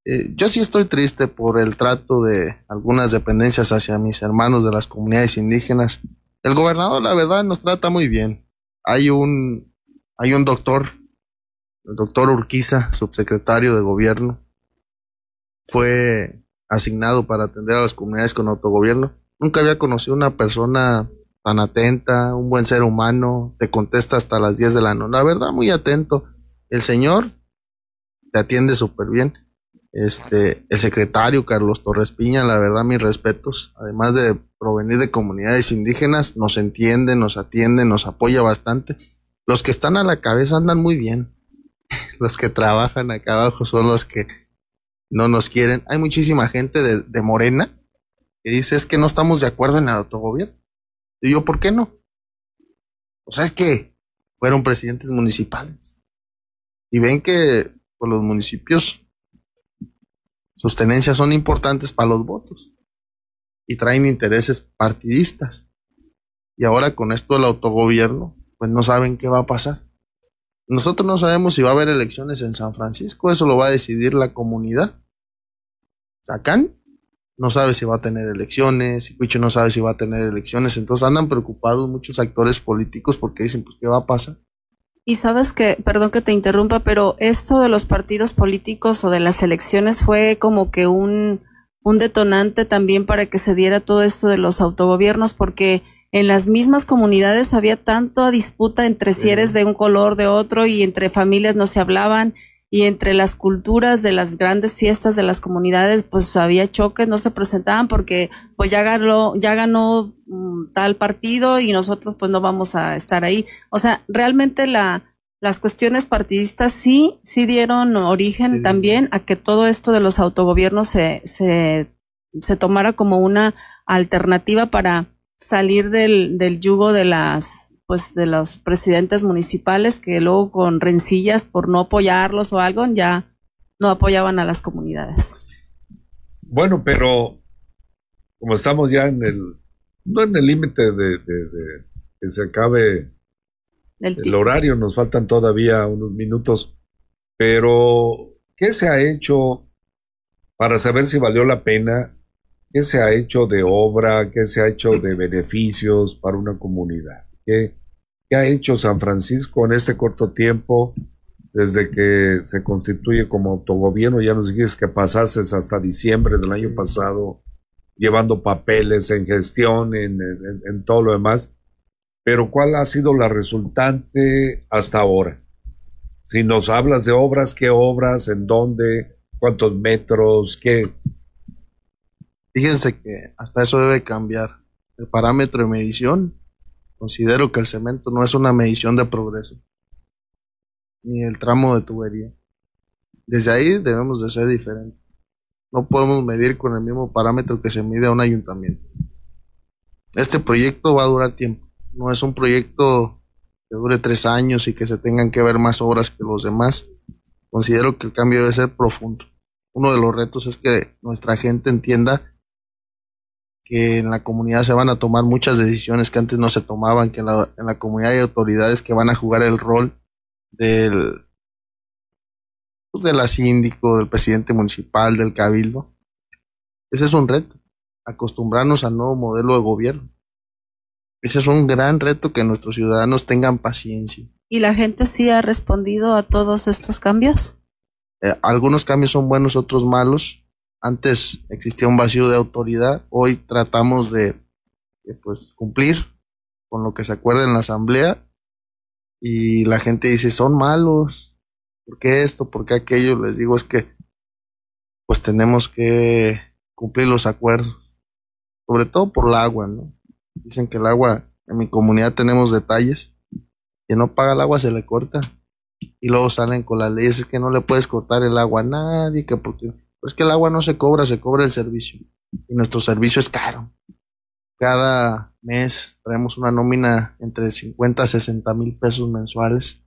[0.03, 4.71] Eh, yo sí estoy triste por el trato de algunas dependencias hacia mis hermanos de
[4.71, 6.02] las comunidades indígenas.
[6.43, 8.48] El gobernador, la verdad, nos trata muy bien
[8.90, 9.71] hay un,
[10.17, 10.87] hay un doctor,
[11.83, 14.44] el doctor Urquiza, subsecretario de gobierno,
[15.67, 19.13] fue asignado para atender a las comunidades con autogobierno.
[19.40, 21.08] Nunca había conocido una persona
[21.44, 25.12] tan atenta, un buen ser humano, te contesta hasta las 10 de la noche.
[25.12, 26.25] La verdad, muy atento.
[26.69, 27.25] El señor
[28.31, 29.35] te atiende súper bien.
[29.92, 33.71] Este, el secretario Carlos Torres Piña, la verdad, mis respetos.
[33.77, 38.97] Además de provenir de comunidades indígenas, nos entiende, nos atiende, nos apoya bastante.
[39.47, 41.33] Los que están a la cabeza andan muy bien.
[42.19, 44.27] los que trabajan acá abajo son los que
[45.10, 45.83] no nos quieren.
[45.87, 47.75] Hay muchísima gente de, de Morena
[48.43, 50.55] que dice es que no estamos de acuerdo en el autogobierno.
[51.21, 51.97] Y yo, ¿por qué no?
[53.25, 53.95] O sea, es que
[54.37, 55.99] fueron presidentes municipales.
[56.91, 59.05] Y ven que pues, los municipios,
[60.55, 62.73] sus tenencias son importantes para los votos.
[63.70, 65.70] Y traen intereses partidistas.
[66.58, 69.84] Y ahora con esto del autogobierno, pues no saben qué va a pasar.
[70.67, 73.72] Nosotros no sabemos si va a haber elecciones en San Francisco, eso lo va a
[73.72, 75.02] decidir la comunidad.
[76.22, 76.80] Sacan
[77.40, 80.76] no sabe si va a tener elecciones, Cuicho no sabe si va a tener elecciones,
[80.76, 84.36] entonces andan preocupados muchos actores políticos porque dicen, pues, ¿qué va a pasar?
[85.06, 89.22] Y sabes que, perdón que te interrumpa, pero esto de los partidos políticos o de
[89.22, 91.40] las elecciones fue como que un,
[91.84, 96.48] un detonante también para que se diera todo esto de los autogobiernos, porque en las
[96.48, 101.10] mismas comunidades había tanta disputa entre si eres de un color, de otro, y entre
[101.10, 102.34] familias no se hablaban,
[102.71, 107.17] y entre las culturas de las grandes fiestas de las comunidades, pues había choques, no
[107.17, 112.42] se presentaban porque pues ya ganó, ya ganó mm, tal partido y nosotros pues no
[112.42, 113.46] vamos a estar ahí.
[113.71, 115.04] O sea, realmente la,
[115.42, 120.87] las cuestiones partidistas sí, sí dieron origen también a que todo esto de los autogobiernos
[120.90, 121.87] se, se,
[122.42, 128.60] se tomara como una alternativa para salir del, del yugo de las pues de los
[128.60, 133.35] presidentes municipales que luego con rencillas por no apoyarlos o algo ya
[133.79, 135.37] no apoyaban a las comunidades.
[136.42, 137.42] Bueno, pero
[138.37, 139.42] como estamos ya en el
[140.06, 141.19] no en el límite de,
[142.21, 143.12] que se acabe
[144.00, 146.77] el horario, nos faltan todavía unos minutos,
[147.37, 149.67] pero ¿qué se ha hecho
[150.58, 152.15] para saber si valió la pena?
[152.71, 154.29] ¿Qué se ha hecho de obra?
[154.31, 157.25] ¿Qué se ha hecho de beneficios para una comunidad?
[157.45, 157.75] ¿Qué,
[158.29, 160.93] ¿Qué ha hecho San Francisco en este corto tiempo
[161.52, 164.21] desde que se constituye como autogobierno?
[164.21, 167.41] Ya nos dijiste que pasases hasta diciembre del año pasado
[168.00, 171.54] llevando papeles en gestión, en, todo lo demás.
[172.24, 175.42] Pero ¿cuál ha sido la resultante hasta ahora?
[176.24, 178.28] Si nos hablas de obras, ¿qué obras?
[178.28, 179.17] ¿En dónde?
[179.40, 180.58] ¿Cuántos metros?
[180.58, 180.88] ¿Qué?
[182.54, 184.60] Fíjense que hasta eso debe cambiar.
[184.98, 186.40] El parámetro de medición
[187.00, 189.56] Considero que el cemento no es una medición de progreso,
[191.02, 192.36] ni el tramo de tubería.
[193.26, 195.00] Desde ahí debemos de ser diferentes.
[195.72, 198.86] No podemos medir con el mismo parámetro que se mide a un ayuntamiento.
[200.13, 201.69] Este proyecto va a durar tiempo.
[201.92, 203.21] No es un proyecto
[203.69, 206.87] que dure tres años y que se tengan que ver más obras que los demás.
[207.50, 209.25] Considero que el cambio debe ser profundo.
[209.73, 212.33] Uno de los retos es que nuestra gente entienda
[213.63, 217.12] que en la comunidad se van a tomar muchas decisiones que antes no se tomaban,
[217.12, 219.94] que en la, comunidad hay autoridades que van a jugar el rol
[220.52, 221.27] del
[222.92, 225.94] pues, la síndico, del presidente municipal, del cabildo.
[226.92, 227.58] Ese es un reto,
[228.06, 230.10] acostumbrarnos al nuevo modelo de gobierno.
[231.22, 234.26] Ese es un gran reto que nuestros ciudadanos tengan paciencia.
[234.50, 237.58] ¿Y la gente sí ha respondido a todos estos cambios?
[238.22, 240.44] Eh, algunos cambios son buenos, otros malos.
[240.82, 244.40] Antes existía un vacío de autoridad, hoy tratamos de,
[245.22, 245.98] pues cumplir
[246.70, 248.26] con lo que se acuerda en la asamblea
[249.20, 251.38] y la gente dice son malos,
[251.86, 252.50] ¿por qué esto?
[252.50, 253.20] ¿Por qué aquello?
[253.20, 253.94] Les digo es que
[255.06, 256.40] pues tenemos que
[256.76, 257.98] cumplir los acuerdos,
[258.65, 259.98] sobre todo por el agua, ¿no?
[260.44, 263.15] Dicen que el agua, en mi comunidad tenemos detalles,
[263.87, 265.21] que no paga el agua se le corta
[266.00, 268.63] y luego salen con las leyes es que no le puedes cortar el agua a
[268.63, 272.00] nadie, que porque pues que el agua no se cobra, se cobra el servicio.
[272.48, 273.73] Y nuestro servicio es caro.
[274.58, 279.83] Cada mes traemos una nómina entre 50 a 60 mil pesos mensuales.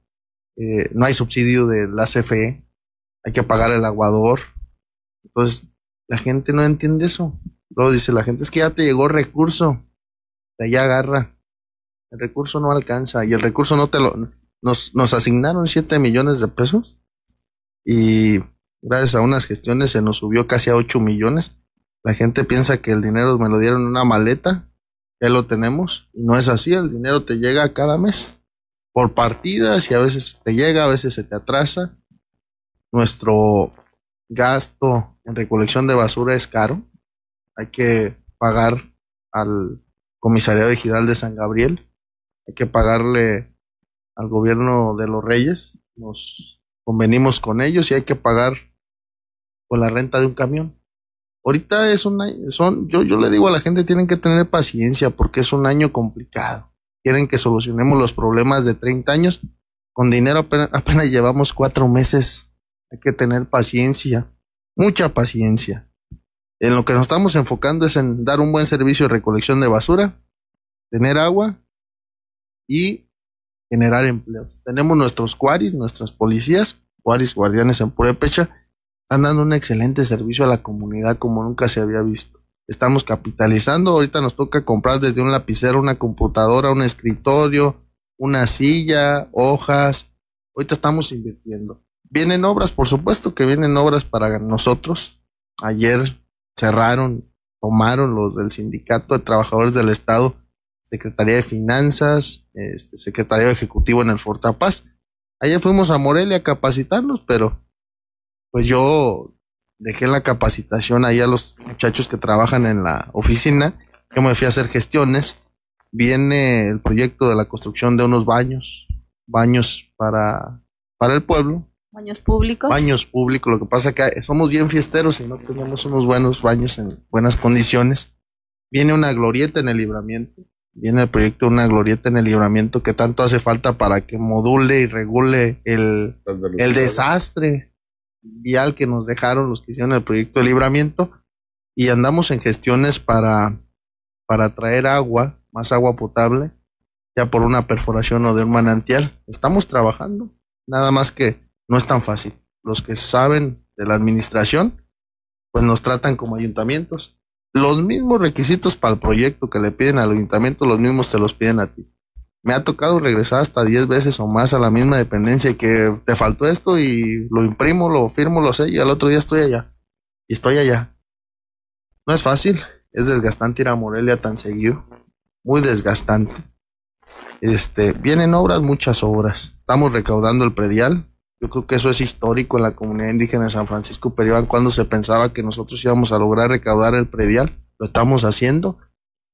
[0.57, 2.67] Eh, no hay subsidio de la CFE.
[3.25, 4.41] Hay que pagar el aguador.
[5.25, 5.69] Entonces,
[6.09, 7.39] la gente no entiende eso.
[7.71, 9.83] Luego dice la gente, es que ya te llegó recurso.
[10.65, 11.37] Allá agarra.
[12.11, 13.25] El recurso no alcanza.
[13.25, 14.15] Y el recurso no te lo...
[14.61, 16.99] Nos, nos asignaron 7 millones de pesos.
[17.85, 18.39] Y
[18.81, 21.53] gracias a unas gestiones se nos subió casi a 8 millones.
[22.05, 24.69] La gente piensa que el dinero me lo dieron en una maleta,
[25.21, 28.41] ya lo tenemos, y no es así, el dinero te llega cada mes
[28.93, 31.97] por partidas y a veces te llega, a veces se te atrasa.
[32.91, 33.73] Nuestro
[34.29, 36.83] gasto en recolección de basura es caro.
[37.57, 38.93] Hay que pagar
[39.31, 39.81] al
[40.23, 41.91] comisariado digital de San Gabriel,
[42.47, 43.53] hay que pagarle
[44.15, 48.55] al gobierno de los reyes, nos convenimos con ellos y hay que pagar
[49.69, 50.81] con la renta de un camión.
[51.45, 52.21] Ahorita es un
[52.53, 55.67] son, yo, yo le digo a la gente, tienen que tener paciencia porque es un
[55.67, 56.73] año complicado.
[57.03, 59.41] Quieren que solucionemos los problemas de 30 años.
[59.93, 62.53] con dinero apenas, apenas llevamos cuatro meses.
[62.93, 64.33] Hay que tener paciencia,
[64.77, 65.92] mucha paciencia.
[66.63, 69.67] En lo que nos estamos enfocando es en dar un buen servicio de recolección de
[69.67, 70.23] basura,
[70.93, 71.59] tener agua
[72.69, 73.09] y
[73.69, 74.63] generar empleos.
[74.65, 78.49] Tenemos nuestros cuaris, nuestras policías, cuaris guardianes en Purépecha,
[79.03, 82.39] están dando un excelente servicio a la comunidad como nunca se había visto.
[82.69, 87.83] Estamos capitalizando, ahorita nos toca comprar desde un lapicero, una computadora, un escritorio,
[88.17, 90.13] una silla, hojas.
[90.55, 91.83] Ahorita estamos invirtiendo.
[92.05, 95.21] Vienen obras, por supuesto que vienen obras para nosotros.
[95.61, 96.22] Ayer
[96.63, 97.29] cerraron,
[97.61, 100.37] tomaron los del Sindicato de Trabajadores del Estado,
[100.89, 104.85] Secretaría de Finanzas, este, Secretario Ejecutivo en el Fortapaz.
[105.41, 107.61] Ayer fuimos a Morelia a capacitarnos, pero
[108.53, 109.35] pues yo
[109.81, 113.75] dejé la capacitación ahí a los muchachos que trabajan en la oficina.
[114.15, 115.43] Yo me fui a hacer gestiones.
[115.91, 118.87] Viene el proyecto de la construcción de unos baños,
[119.27, 120.63] baños para,
[120.97, 122.71] para el pueblo, Baños públicos.
[122.71, 123.53] Baños públicos.
[123.53, 127.05] Lo que pasa es que somos bien fiesteros y no tenemos unos buenos baños en
[127.11, 128.15] buenas condiciones.
[128.71, 130.43] Viene una glorieta en el libramiento.
[130.73, 134.17] Viene el proyecto de una glorieta en el libramiento que tanto hace falta para que
[134.17, 136.17] module y regule el,
[136.57, 137.75] el desastre
[138.23, 141.11] vial que nos dejaron los que hicieron el proyecto de libramiento.
[141.77, 143.61] Y andamos en gestiones para,
[144.27, 146.53] para traer agua, más agua potable,
[147.15, 149.11] ya por una perforación o de un manantial.
[149.27, 150.31] Estamos trabajando.
[150.67, 152.35] Nada más que no es tan fácil.
[152.63, 154.83] Los que saben de la administración,
[155.51, 157.19] pues nos tratan como ayuntamientos.
[157.53, 161.35] Los mismos requisitos para el proyecto que le piden al ayuntamiento, los mismos te los
[161.35, 161.93] piden a ti.
[162.43, 166.01] Me ha tocado regresar hasta 10 veces o más a la misma dependencia y que
[166.05, 169.43] te faltó esto y lo imprimo, lo firmo, lo sé y al otro día estoy
[169.43, 169.73] allá.
[170.27, 170.97] Y estoy allá.
[172.07, 172.59] No es fácil,
[172.91, 174.85] es desgastante ir a Morelia tan seguido.
[175.45, 176.33] Muy desgastante.
[177.41, 179.57] Este, vienen obras, muchas obras.
[179.61, 181.12] Estamos recaudando el predial,
[181.43, 184.71] yo creo que eso es histórico en la comunidad indígena de San Francisco Periban cuando
[184.71, 187.59] se pensaba que nosotros íbamos a lograr recaudar el predial.
[187.81, 188.79] Lo estamos haciendo.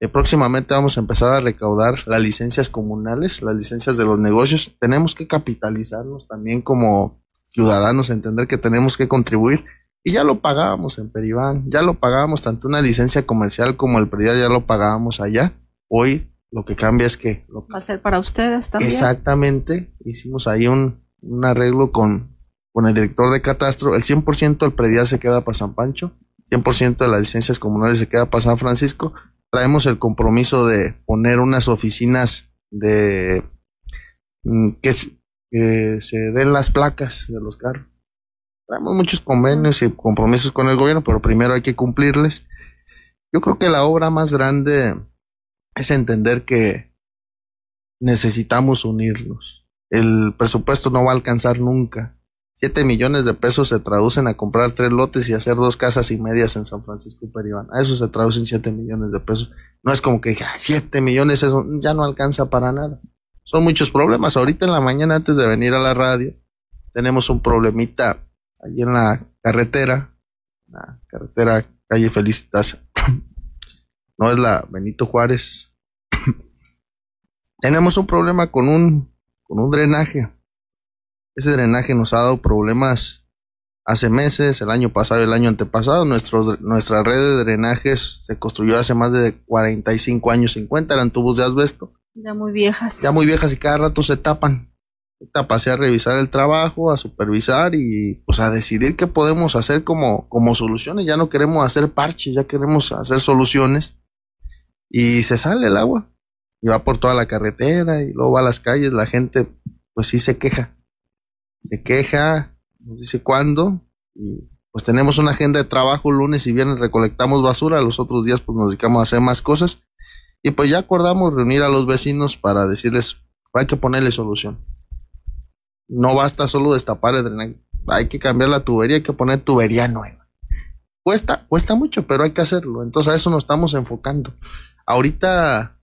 [0.01, 4.75] Eh, próximamente vamos a empezar a recaudar las licencias comunales, las licencias de los negocios.
[4.81, 9.67] Tenemos que capitalizarnos también como ciudadanos, entender que tenemos que contribuir.
[10.03, 14.09] Y ya lo pagábamos en Peribán, ya lo pagábamos tanto una licencia comercial como el
[14.09, 15.53] predial, ya lo pagábamos allá.
[15.89, 17.45] Hoy lo que cambia es que...
[17.49, 17.67] Lo...
[17.69, 18.93] Va a ser para ustedes también.
[18.93, 19.93] Exactamente.
[20.01, 22.37] Hicimos ahí un, un arreglo con,
[22.73, 26.12] con el director de catastro, el 100% del predial se queda para San Pancho,
[26.51, 29.12] 100% de las licencias comunales se queda para San Francisco.
[29.51, 33.45] Traemos el compromiso de poner unas oficinas de
[34.45, 34.93] mm, que,
[35.51, 37.87] que se den las placas de los carros.
[38.66, 42.45] Traemos muchos convenios y compromisos con el gobierno, pero primero hay que cumplirles.
[43.33, 44.95] Yo creo que la obra más grande
[45.75, 46.93] es entender que
[48.01, 52.14] necesitamos unirnos el presupuesto no va a alcanzar nunca.
[52.55, 56.18] Siete millones de pesos se traducen a comprar tres lotes y hacer dos casas y
[56.18, 57.68] medias en San Francisco Peribán.
[57.72, 59.53] A eso se traducen siete millones de pesos.
[59.82, 63.01] No es como que dije, siete millones, eso ya no alcanza para nada.
[63.45, 64.36] Son muchos problemas.
[64.36, 66.34] Ahorita en la mañana, antes de venir a la radio,
[66.93, 68.26] tenemos un problemita
[68.61, 70.14] allí en la carretera,
[70.66, 72.76] la carretera calle Felicitas.
[74.18, 75.72] no es la Benito Juárez.
[77.61, 79.12] tenemos un problema con un
[79.49, 80.31] con un drenaje.
[81.35, 83.25] Ese drenaje nos ha dado problemas
[83.85, 86.05] hace meses, el año pasado y el año antepasado.
[86.05, 91.45] nuestra red de drenajes se construyó hace más de 45 años, 50, eran tubos de
[91.45, 91.95] asbesto.
[92.15, 93.01] Ya muy viejas.
[93.01, 94.75] Ya muy viejas y cada rato se tapan.
[95.21, 99.85] Ahorita pasé a revisar el trabajo, a supervisar y pues a decidir qué podemos hacer
[99.85, 101.07] como, como soluciones.
[101.07, 103.97] Ya no queremos hacer parches, ya queremos hacer soluciones.
[104.91, 106.09] Y se sale el agua
[106.61, 109.47] y va por toda la carretera y luego va a las calles, la gente
[109.95, 110.77] pues sí se queja.
[111.63, 113.81] Se queja, nos dice cuándo
[114.15, 118.41] y pues tenemos una agenda de trabajo lunes y viernes recolectamos basura, los otros días
[118.41, 119.83] pues nos dedicamos a hacer más cosas
[120.43, 123.19] y pues ya acordamos reunir a los vecinos para decirles
[123.55, 124.65] hay que ponerle solución.
[125.89, 129.89] No basta solo destapar el drenaje, hay que cambiar la tubería, hay que poner tubería
[129.89, 130.29] nueva.
[131.03, 132.83] Cuesta, cuesta mucho, pero hay que hacerlo.
[132.83, 134.35] Entonces a eso nos estamos enfocando.
[134.87, 135.78] Ahorita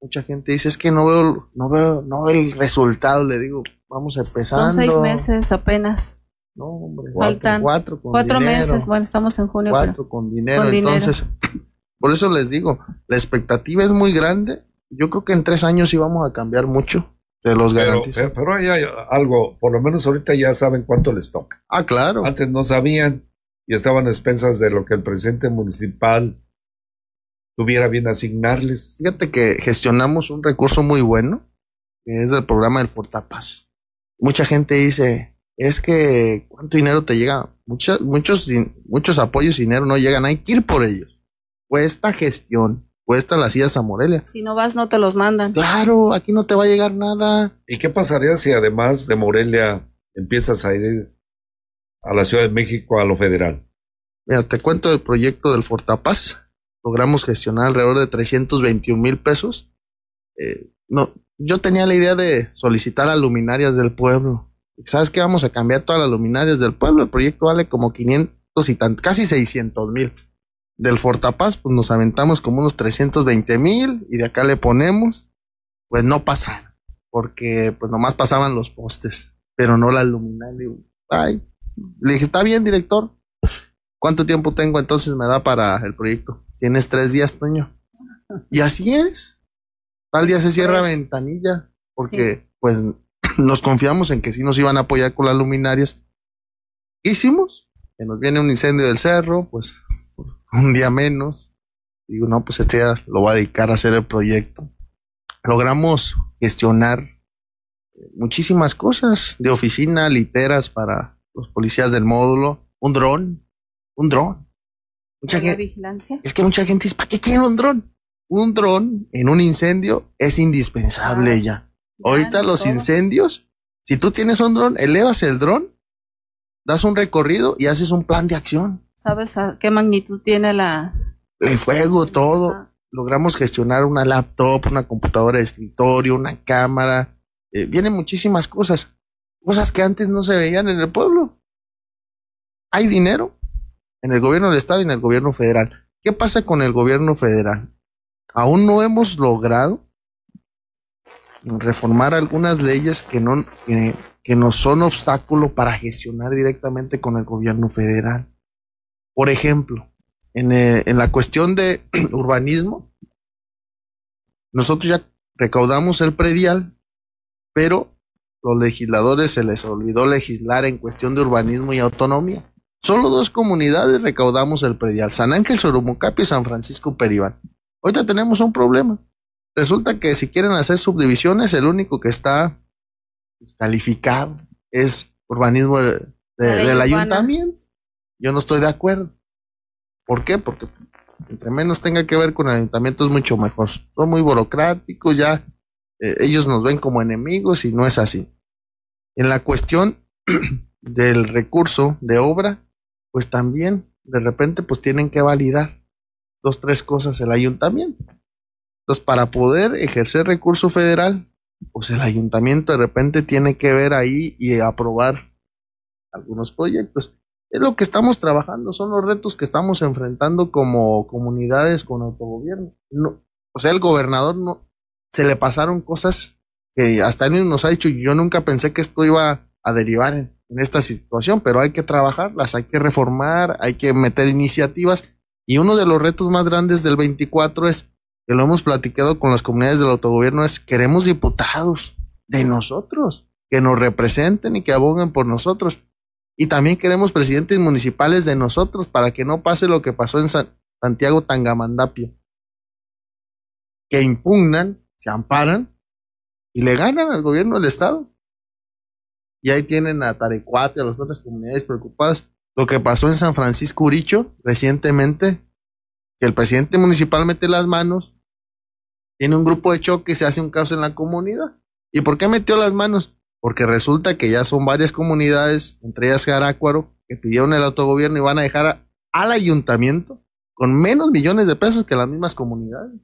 [0.00, 3.62] mucha gente dice, es que no veo, no veo, no veo el resultado, le digo,
[3.88, 4.66] vamos empezando.
[4.66, 6.18] Son seis meses apenas.
[6.54, 9.72] No, hombre, Faltan cuatro, con cuatro meses, bueno, estamos en junio.
[9.72, 10.68] Cuatro con, dinero.
[10.68, 11.24] entonces,
[11.98, 15.92] por eso les digo, la expectativa es muy grande, yo creo que en tres años
[15.94, 17.14] íbamos a cambiar mucho.
[17.42, 18.30] De los garantizo.
[18.34, 21.62] Pero, hay algo, por lo menos ahorita ya saben cuánto les toca.
[21.70, 22.26] Ah, claro.
[22.26, 23.24] Antes no sabían
[23.66, 26.38] y estaban a expensas de lo que el presidente municipal
[27.56, 28.96] tuviera bien asignarles.
[28.98, 31.48] Fíjate que gestionamos un recurso muy bueno,
[32.04, 33.70] que es del programa del Fortapaz.
[34.18, 37.54] Mucha gente dice, es que ¿cuánto dinero te llega?
[37.66, 38.48] Muchos, muchos,
[38.86, 41.22] muchos apoyos y dinero no llegan, hay que ir por ellos.
[41.68, 44.24] Cuesta gestión, cuesta las idas a Morelia.
[44.24, 45.52] Si no vas, no te los mandan.
[45.52, 47.52] Claro, aquí no te va a llegar nada.
[47.66, 51.14] ¿Y qué pasaría si además de Morelia empiezas a ir
[52.02, 53.66] a la Ciudad de México a lo federal?
[54.26, 56.38] Mira, te cuento el proyecto del Fortapaz.
[56.84, 59.70] Logramos gestionar alrededor de 321 mil pesos.
[60.36, 64.50] Eh, no, yo tenía la idea de solicitar a luminarias del pueblo.
[64.84, 65.20] ¿Sabes qué?
[65.20, 67.02] Vamos a cambiar todas las luminarias del pueblo.
[67.02, 70.12] El proyecto vale como 500 y tan, casi 600 mil
[70.80, 75.30] del Fortapaz, pues nos aventamos como unos 320 mil y de acá le ponemos,
[75.90, 76.72] pues no pasaron,
[77.10, 80.70] porque pues nomás pasaban los postes, pero no la luminaria.
[81.10, 81.42] Ay,
[82.00, 83.10] le dije, está bien, director.
[83.98, 86.42] ¿Cuánto tiempo tengo entonces me da para el proyecto?
[86.60, 87.74] Tienes tres días, Toño.
[88.50, 89.40] Y así es.
[90.12, 92.78] Tal día se cierra pues, ventanilla, porque pues
[93.38, 96.04] nos confiamos en que sí nos iban a apoyar con las luminarias.
[97.02, 97.70] ¿Qué hicimos?
[97.96, 99.74] Que nos viene un incendio del cerro, pues
[100.52, 101.54] un día menos.
[102.06, 104.70] Digo, no, pues este día lo voy a dedicar a hacer el proyecto.
[105.44, 107.20] Logramos gestionar
[108.16, 113.48] muchísimas cosas de oficina, literas para los policías del módulo, un dron,
[113.96, 114.49] un dron.
[115.22, 116.20] Mucha gente, vigilancia?
[116.22, 117.94] Es que mucha gente dice, ¿para qué quieren un dron?
[118.28, 121.72] Un dron en un incendio es indispensable ah, ya.
[122.02, 123.48] Ahorita los incendios,
[123.84, 125.76] si tú tienes un dron, elevas el dron,
[126.64, 128.86] das un recorrido y haces un plan de acción.
[128.96, 130.94] ¿Sabes a qué magnitud tiene la...
[131.40, 132.68] El fuego, todo.
[132.90, 137.18] Logramos gestionar una laptop, una computadora de escritorio, una cámara.
[137.52, 138.94] Eh, vienen muchísimas cosas.
[139.42, 141.38] Cosas que antes no se veían en el pueblo.
[142.70, 143.39] Hay dinero
[144.02, 145.86] en el gobierno del Estado y en el gobierno federal.
[146.02, 147.74] ¿Qué pasa con el gobierno federal?
[148.32, 149.86] Aún no hemos logrado
[151.42, 153.94] reformar algunas leyes que no, que,
[154.52, 158.28] son obstáculo para gestionar directamente con el gobierno federal.
[159.14, 159.90] Por ejemplo,
[160.34, 161.82] eh, en, la cuestión de
[162.12, 162.92] urbanismo,
[164.52, 165.02] nosotros ya
[165.34, 166.76] recaudamos el predial,
[167.52, 167.96] pero
[168.42, 172.49] los legisladores se les olvidó legislar en cuestión de urbanismo y autonomía.
[172.90, 177.40] Solo dos comunidades recaudamos el predial, San Ángel Sorumucapi y San Francisco Peribán.
[177.84, 178.98] Ahorita tenemos un problema.
[179.54, 182.60] Resulta que si quieren hacer subdivisiones, el único que está
[183.56, 184.40] calificado
[184.72, 187.64] es urbanismo del ayuntamiento.
[188.18, 189.14] Yo no estoy de acuerdo.
[190.04, 190.38] ¿Por qué?
[190.38, 190.66] Porque
[191.28, 193.70] entre menos tenga que ver con el ayuntamiento es mucho mejor.
[193.94, 195.46] Son muy burocráticos, ya
[196.00, 198.28] eh, ellos nos ven como enemigos y no es así.
[199.14, 200.04] En la cuestión
[200.80, 202.64] del recurso de obra,
[203.12, 205.82] pues también de repente pues tienen que validar
[206.42, 208.04] dos, tres cosas el ayuntamiento.
[208.82, 211.30] Entonces, para poder ejercer recurso federal,
[211.72, 215.32] pues el ayuntamiento de repente tiene que ver ahí y aprobar
[216.12, 221.84] algunos proyectos es lo que estamos trabajando, son los retos que estamos enfrentando como comunidades
[221.84, 222.76] con autogobierno.
[222.90, 224.70] No, o sea, el gobernador no
[225.12, 226.40] se le pasaron cosas
[226.76, 230.39] que hasta él nos ha dicho, yo nunca pensé que esto iba a derivar en,
[230.50, 235.14] en esta situación, pero hay que trabajarlas, hay que reformar, hay que meter iniciativas.
[235.46, 237.88] Y uno de los retos más grandes del 24 es,
[238.26, 241.96] que lo hemos platicado con las comunidades del autogobierno, es queremos diputados
[242.26, 245.80] de nosotros, que nos representen y que aboguen por nosotros.
[246.36, 250.28] Y también queremos presidentes municipales de nosotros para que no pase lo que pasó en
[250.82, 252.12] Santiago Tangamandapio.
[253.88, 255.76] Que impugnan, se amparan
[256.52, 258.08] y le ganan al gobierno del Estado.
[259.42, 262.30] Y ahí tienen a Tarecuate, a las otras comunidades preocupadas.
[262.56, 265.40] Lo que pasó en San Francisco Uricho recientemente,
[266.18, 268.14] que el presidente municipal mete las manos,
[269.18, 271.56] tiene un grupo de choque, se hace un caos en la comunidad.
[271.92, 273.14] ¿Y por qué metió las manos?
[273.40, 278.20] porque resulta que ya son varias comunidades, entre ellas Jarácuaro, que pidieron el autogobierno y
[278.20, 280.22] van a dejar al ayuntamiento
[280.54, 283.00] con menos millones de pesos que las mismas comunidades.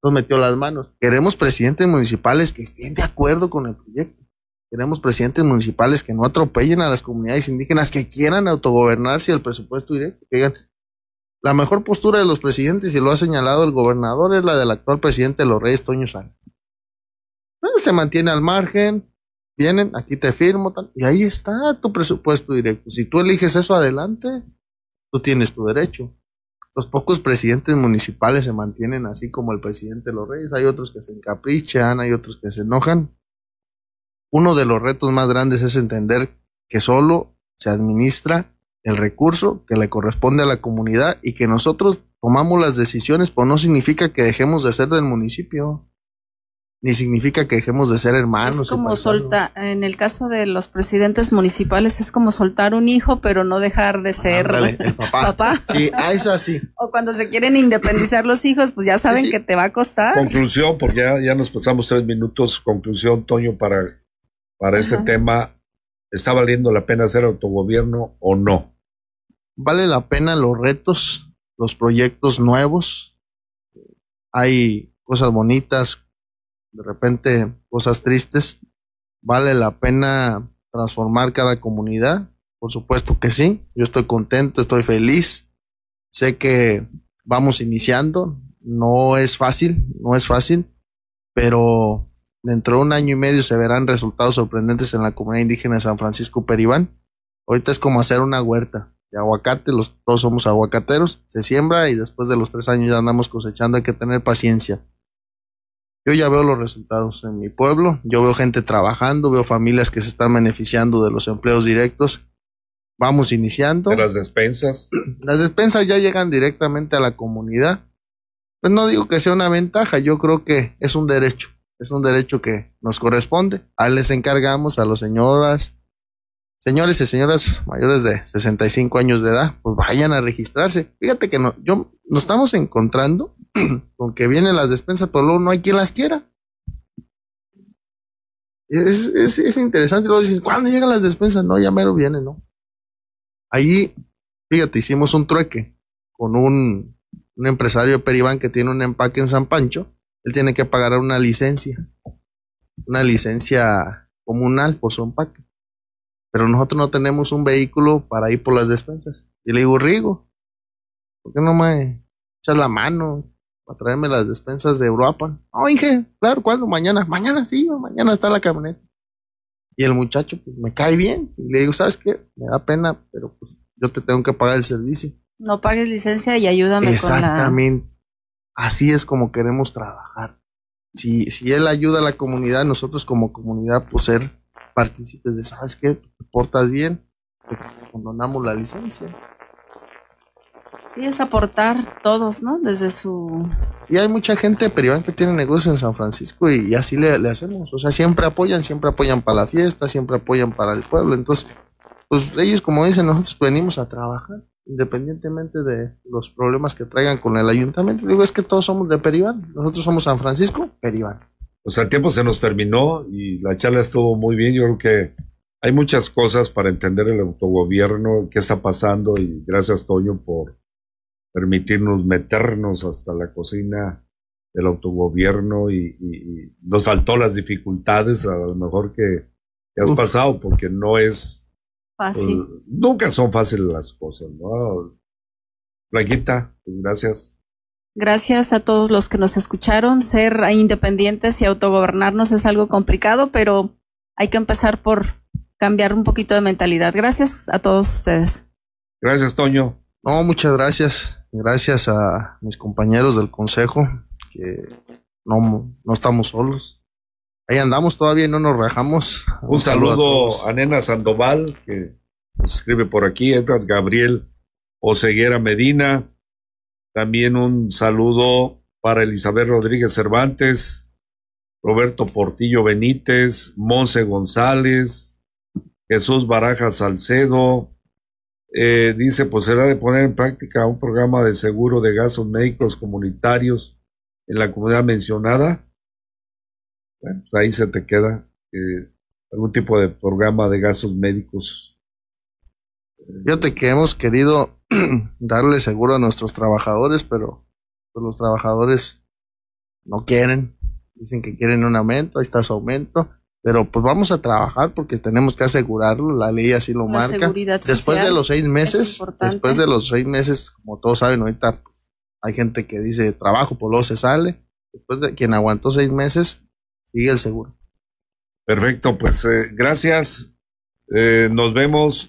[0.00, 0.94] Nos metió las manos.
[1.00, 4.24] Queremos presidentes municipales que estén de acuerdo con el proyecto.
[4.70, 9.94] Queremos presidentes municipales que no atropellen a las comunidades indígenas que quieran autogobernarse el presupuesto
[9.94, 10.26] directo.
[10.30, 10.54] Que digan,
[11.42, 14.70] la mejor postura de los presidentes, y lo ha señalado el gobernador, es la del
[14.70, 16.38] actual presidente de los Reyes, Toño Sánchez
[17.78, 19.12] se mantiene al margen,
[19.56, 22.90] vienen, aquí te firmo, y ahí está tu presupuesto directo.
[22.90, 24.28] Si tú eliges eso adelante,
[25.12, 26.14] tú tienes tu derecho.
[26.74, 30.92] Los pocos presidentes municipales se mantienen así como el presidente de los reyes, hay otros
[30.92, 33.17] que se encaprichan, hay otros que se enojan.
[34.30, 36.30] Uno de los retos más grandes es entender
[36.68, 38.52] que solo se administra
[38.82, 43.46] el recurso que le corresponde a la comunidad y que nosotros tomamos las decisiones, pero
[43.46, 45.84] no significa que dejemos de ser del municipio.
[46.80, 48.62] ni significa que dejemos de ser hermanos.
[48.62, 53.20] Es como soltar, en el caso de los presidentes municipales, es como soltar un hijo,
[53.20, 54.48] pero no dejar de ser
[55.10, 55.60] papá.
[55.72, 56.60] Sí, a eso sí.
[56.76, 60.14] O cuando se quieren independizar los hijos, pues ya saben que te va a costar.
[60.14, 62.60] Conclusión, porque ya, ya nos pasamos tres minutos.
[62.60, 63.98] Conclusión, Toño, para,
[64.58, 65.54] para ese tema.
[66.10, 68.74] ¿Está valiendo la pena hacer autogobierno o no?
[69.56, 73.18] Vale la pena los retos, los proyectos nuevos.
[74.32, 76.04] Hay cosas bonitas,
[76.72, 78.60] de repente cosas tristes.
[79.20, 82.30] ¿Vale la pena transformar cada comunidad?
[82.58, 83.62] Por supuesto que sí.
[83.74, 85.48] Yo estoy contento, estoy feliz.
[86.10, 86.86] Sé que
[87.24, 88.40] vamos iniciando.
[88.60, 90.66] No es fácil, no es fácil,
[91.34, 92.07] pero
[92.42, 95.80] dentro de un año y medio se verán resultados sorprendentes en la comunidad indígena de
[95.80, 96.98] San Francisco Peribán.
[97.46, 101.94] Ahorita es como hacer una huerta de aguacate, los, todos somos aguacateros, se siembra y
[101.94, 104.84] después de los tres años ya andamos cosechando, hay que tener paciencia.
[106.06, 110.00] Yo ya veo los resultados en mi pueblo, yo veo gente trabajando, veo familias que
[110.00, 112.24] se están beneficiando de los empleos directos.
[112.98, 113.90] Vamos iniciando.
[113.90, 114.90] ¿De las despensas?
[115.20, 117.84] Las despensas ya llegan directamente a la comunidad.
[118.60, 122.02] Pues no digo que sea una ventaja, yo creo que es un derecho, es un
[122.02, 123.62] derecho que nos corresponde.
[123.76, 125.74] A les encargamos, a las señoras,
[126.60, 130.92] señores y señoras mayores de 65 años de edad, pues vayan a registrarse.
[131.00, 133.34] Fíjate que no, yo nos estamos encontrando
[133.96, 136.28] con que vienen las despensas, pero luego no hay quien las quiera.
[138.68, 141.42] Es, es, interesante, luego dicen, ¿cuándo llegan las despensas?
[141.42, 142.42] No, ya mero viene, ¿no?
[143.50, 143.94] Ahí,
[144.50, 145.74] fíjate, hicimos un trueque
[146.12, 146.94] con un,
[147.36, 149.90] un empresario de Peribán que tiene un empaque en San Pancho.
[150.28, 151.78] Él tiene que pagar una licencia,
[152.84, 155.42] una licencia comunal por su empaque.
[156.30, 159.30] Pero nosotros no tenemos un vehículo para ir por las despensas.
[159.42, 160.30] Y le digo, Rigo,
[161.22, 162.04] ¿por qué no me
[162.42, 163.32] echas la mano?
[163.70, 165.38] a traerme las despensas de Europa.
[165.52, 166.66] No, Inge, claro, ¿cuándo?
[166.66, 167.04] Mañana.
[167.04, 168.80] Mañana sí, mañana está la camioneta.
[169.76, 171.32] Y el muchacho, pues me cae bien.
[171.38, 172.20] Y le digo, ¿sabes qué?
[172.36, 175.12] Me da pena, pero pues yo te tengo que pagar el servicio.
[175.38, 177.16] No pagues licencia y ayúdame con la.
[177.18, 177.97] Exactamente.
[178.58, 180.40] Así es como queremos trabajar.
[180.92, 184.32] Si, si él ayuda a la comunidad, nosotros como comunidad, pues ser
[184.74, 185.94] partícipes de, ¿sabes qué?
[185.94, 187.00] Te portas bien,
[187.48, 187.56] te
[187.92, 189.14] condonamos la licencia.
[190.86, 192.58] Sí, es aportar todos, ¿no?
[192.58, 193.48] Desde su...
[193.88, 197.72] Y hay mucha gente privada que tiene negocio en San Francisco y, así le, hacemos.
[197.72, 201.14] O sea, siempre apoyan, siempre apoyan para la fiesta, siempre apoyan para el pueblo.
[201.14, 201.46] Entonces,
[202.08, 207.36] pues ellos, como dicen, nosotros venimos a trabajar, independientemente de los problemas que traigan con
[207.36, 208.06] el ayuntamiento.
[208.06, 209.52] Digo, es que todos somos de Peribán.
[209.54, 211.20] Nosotros somos San Francisco, Peribán.
[211.62, 214.54] Pues el tiempo se nos terminó y la charla estuvo muy bien.
[214.54, 215.14] Yo creo que
[215.60, 220.56] hay muchas cosas para entender el autogobierno, qué está pasando y gracias Toño por
[221.32, 224.04] permitirnos meternos hasta la cocina
[224.54, 229.26] del autogobierno y, nos faltó las dificultades a lo mejor que,
[229.80, 231.47] has pasado porque no es
[231.98, 232.36] fácil.
[232.36, 234.98] Pues, nunca son fáciles las cosas, ¿no?
[235.90, 237.38] Blanquita, pues gracias.
[237.94, 240.00] Gracias a todos los que nos escucharon.
[240.00, 243.76] Ser independientes y autogobernarnos es algo complicado, pero
[244.16, 245.04] hay que empezar por
[245.58, 246.94] cambiar un poquito de mentalidad.
[246.94, 248.46] Gracias a todos ustedes.
[249.02, 249.78] Gracias, Toño.
[250.02, 253.86] No, muchas gracias gracias a mis compañeros del consejo,
[254.30, 254.68] que
[255.24, 256.77] no, no estamos solos.
[257.50, 259.24] Ahí andamos todavía y no nos rajamos.
[259.40, 261.96] Un, saludo, a, Nena Sandoval, que
[262.34, 264.28] nos escribe por aquí, Edgar Gabriel
[264.80, 266.14] Oseguera Medina.
[266.92, 270.92] También un saludo para Elizabeth Rodríguez Cervantes,
[271.62, 275.18] Roberto Portillo Benítez, Monse González,
[275.88, 277.74] Jesús Baraja Salcedo,
[278.52, 282.76] eh, dice, pues será de poner en práctica un programa de seguro de gastos médicos
[282.76, 283.78] comunitarios
[284.26, 285.67] en la comunidad mencionada.
[287.00, 288.90] Bueno, pues ahí se te queda eh,
[289.32, 291.78] algún tipo de programa de gastos médicos.
[293.24, 294.58] Fíjate que hemos querido
[295.18, 297.46] darle seguro a nuestros trabajadores, pero
[297.92, 299.04] pues, los trabajadores
[299.84, 300.56] no quieren.
[300.94, 303.08] Dicen que quieren un aumento, ahí está su aumento.
[303.40, 307.32] Pero pues vamos a trabajar porque tenemos que asegurarlo, la ley así lo marca.
[307.32, 311.62] Después de los seis meses, después de los seis meses, como todos saben, ahorita
[312.20, 314.44] hay gente que dice trabajo, pues luego se sale.
[314.72, 316.42] Después de quien aguantó seis meses,
[316.90, 317.56] sigue el seguro.
[318.44, 320.34] Perfecto, pues eh, gracias.
[320.94, 322.06] Eh, nos vemos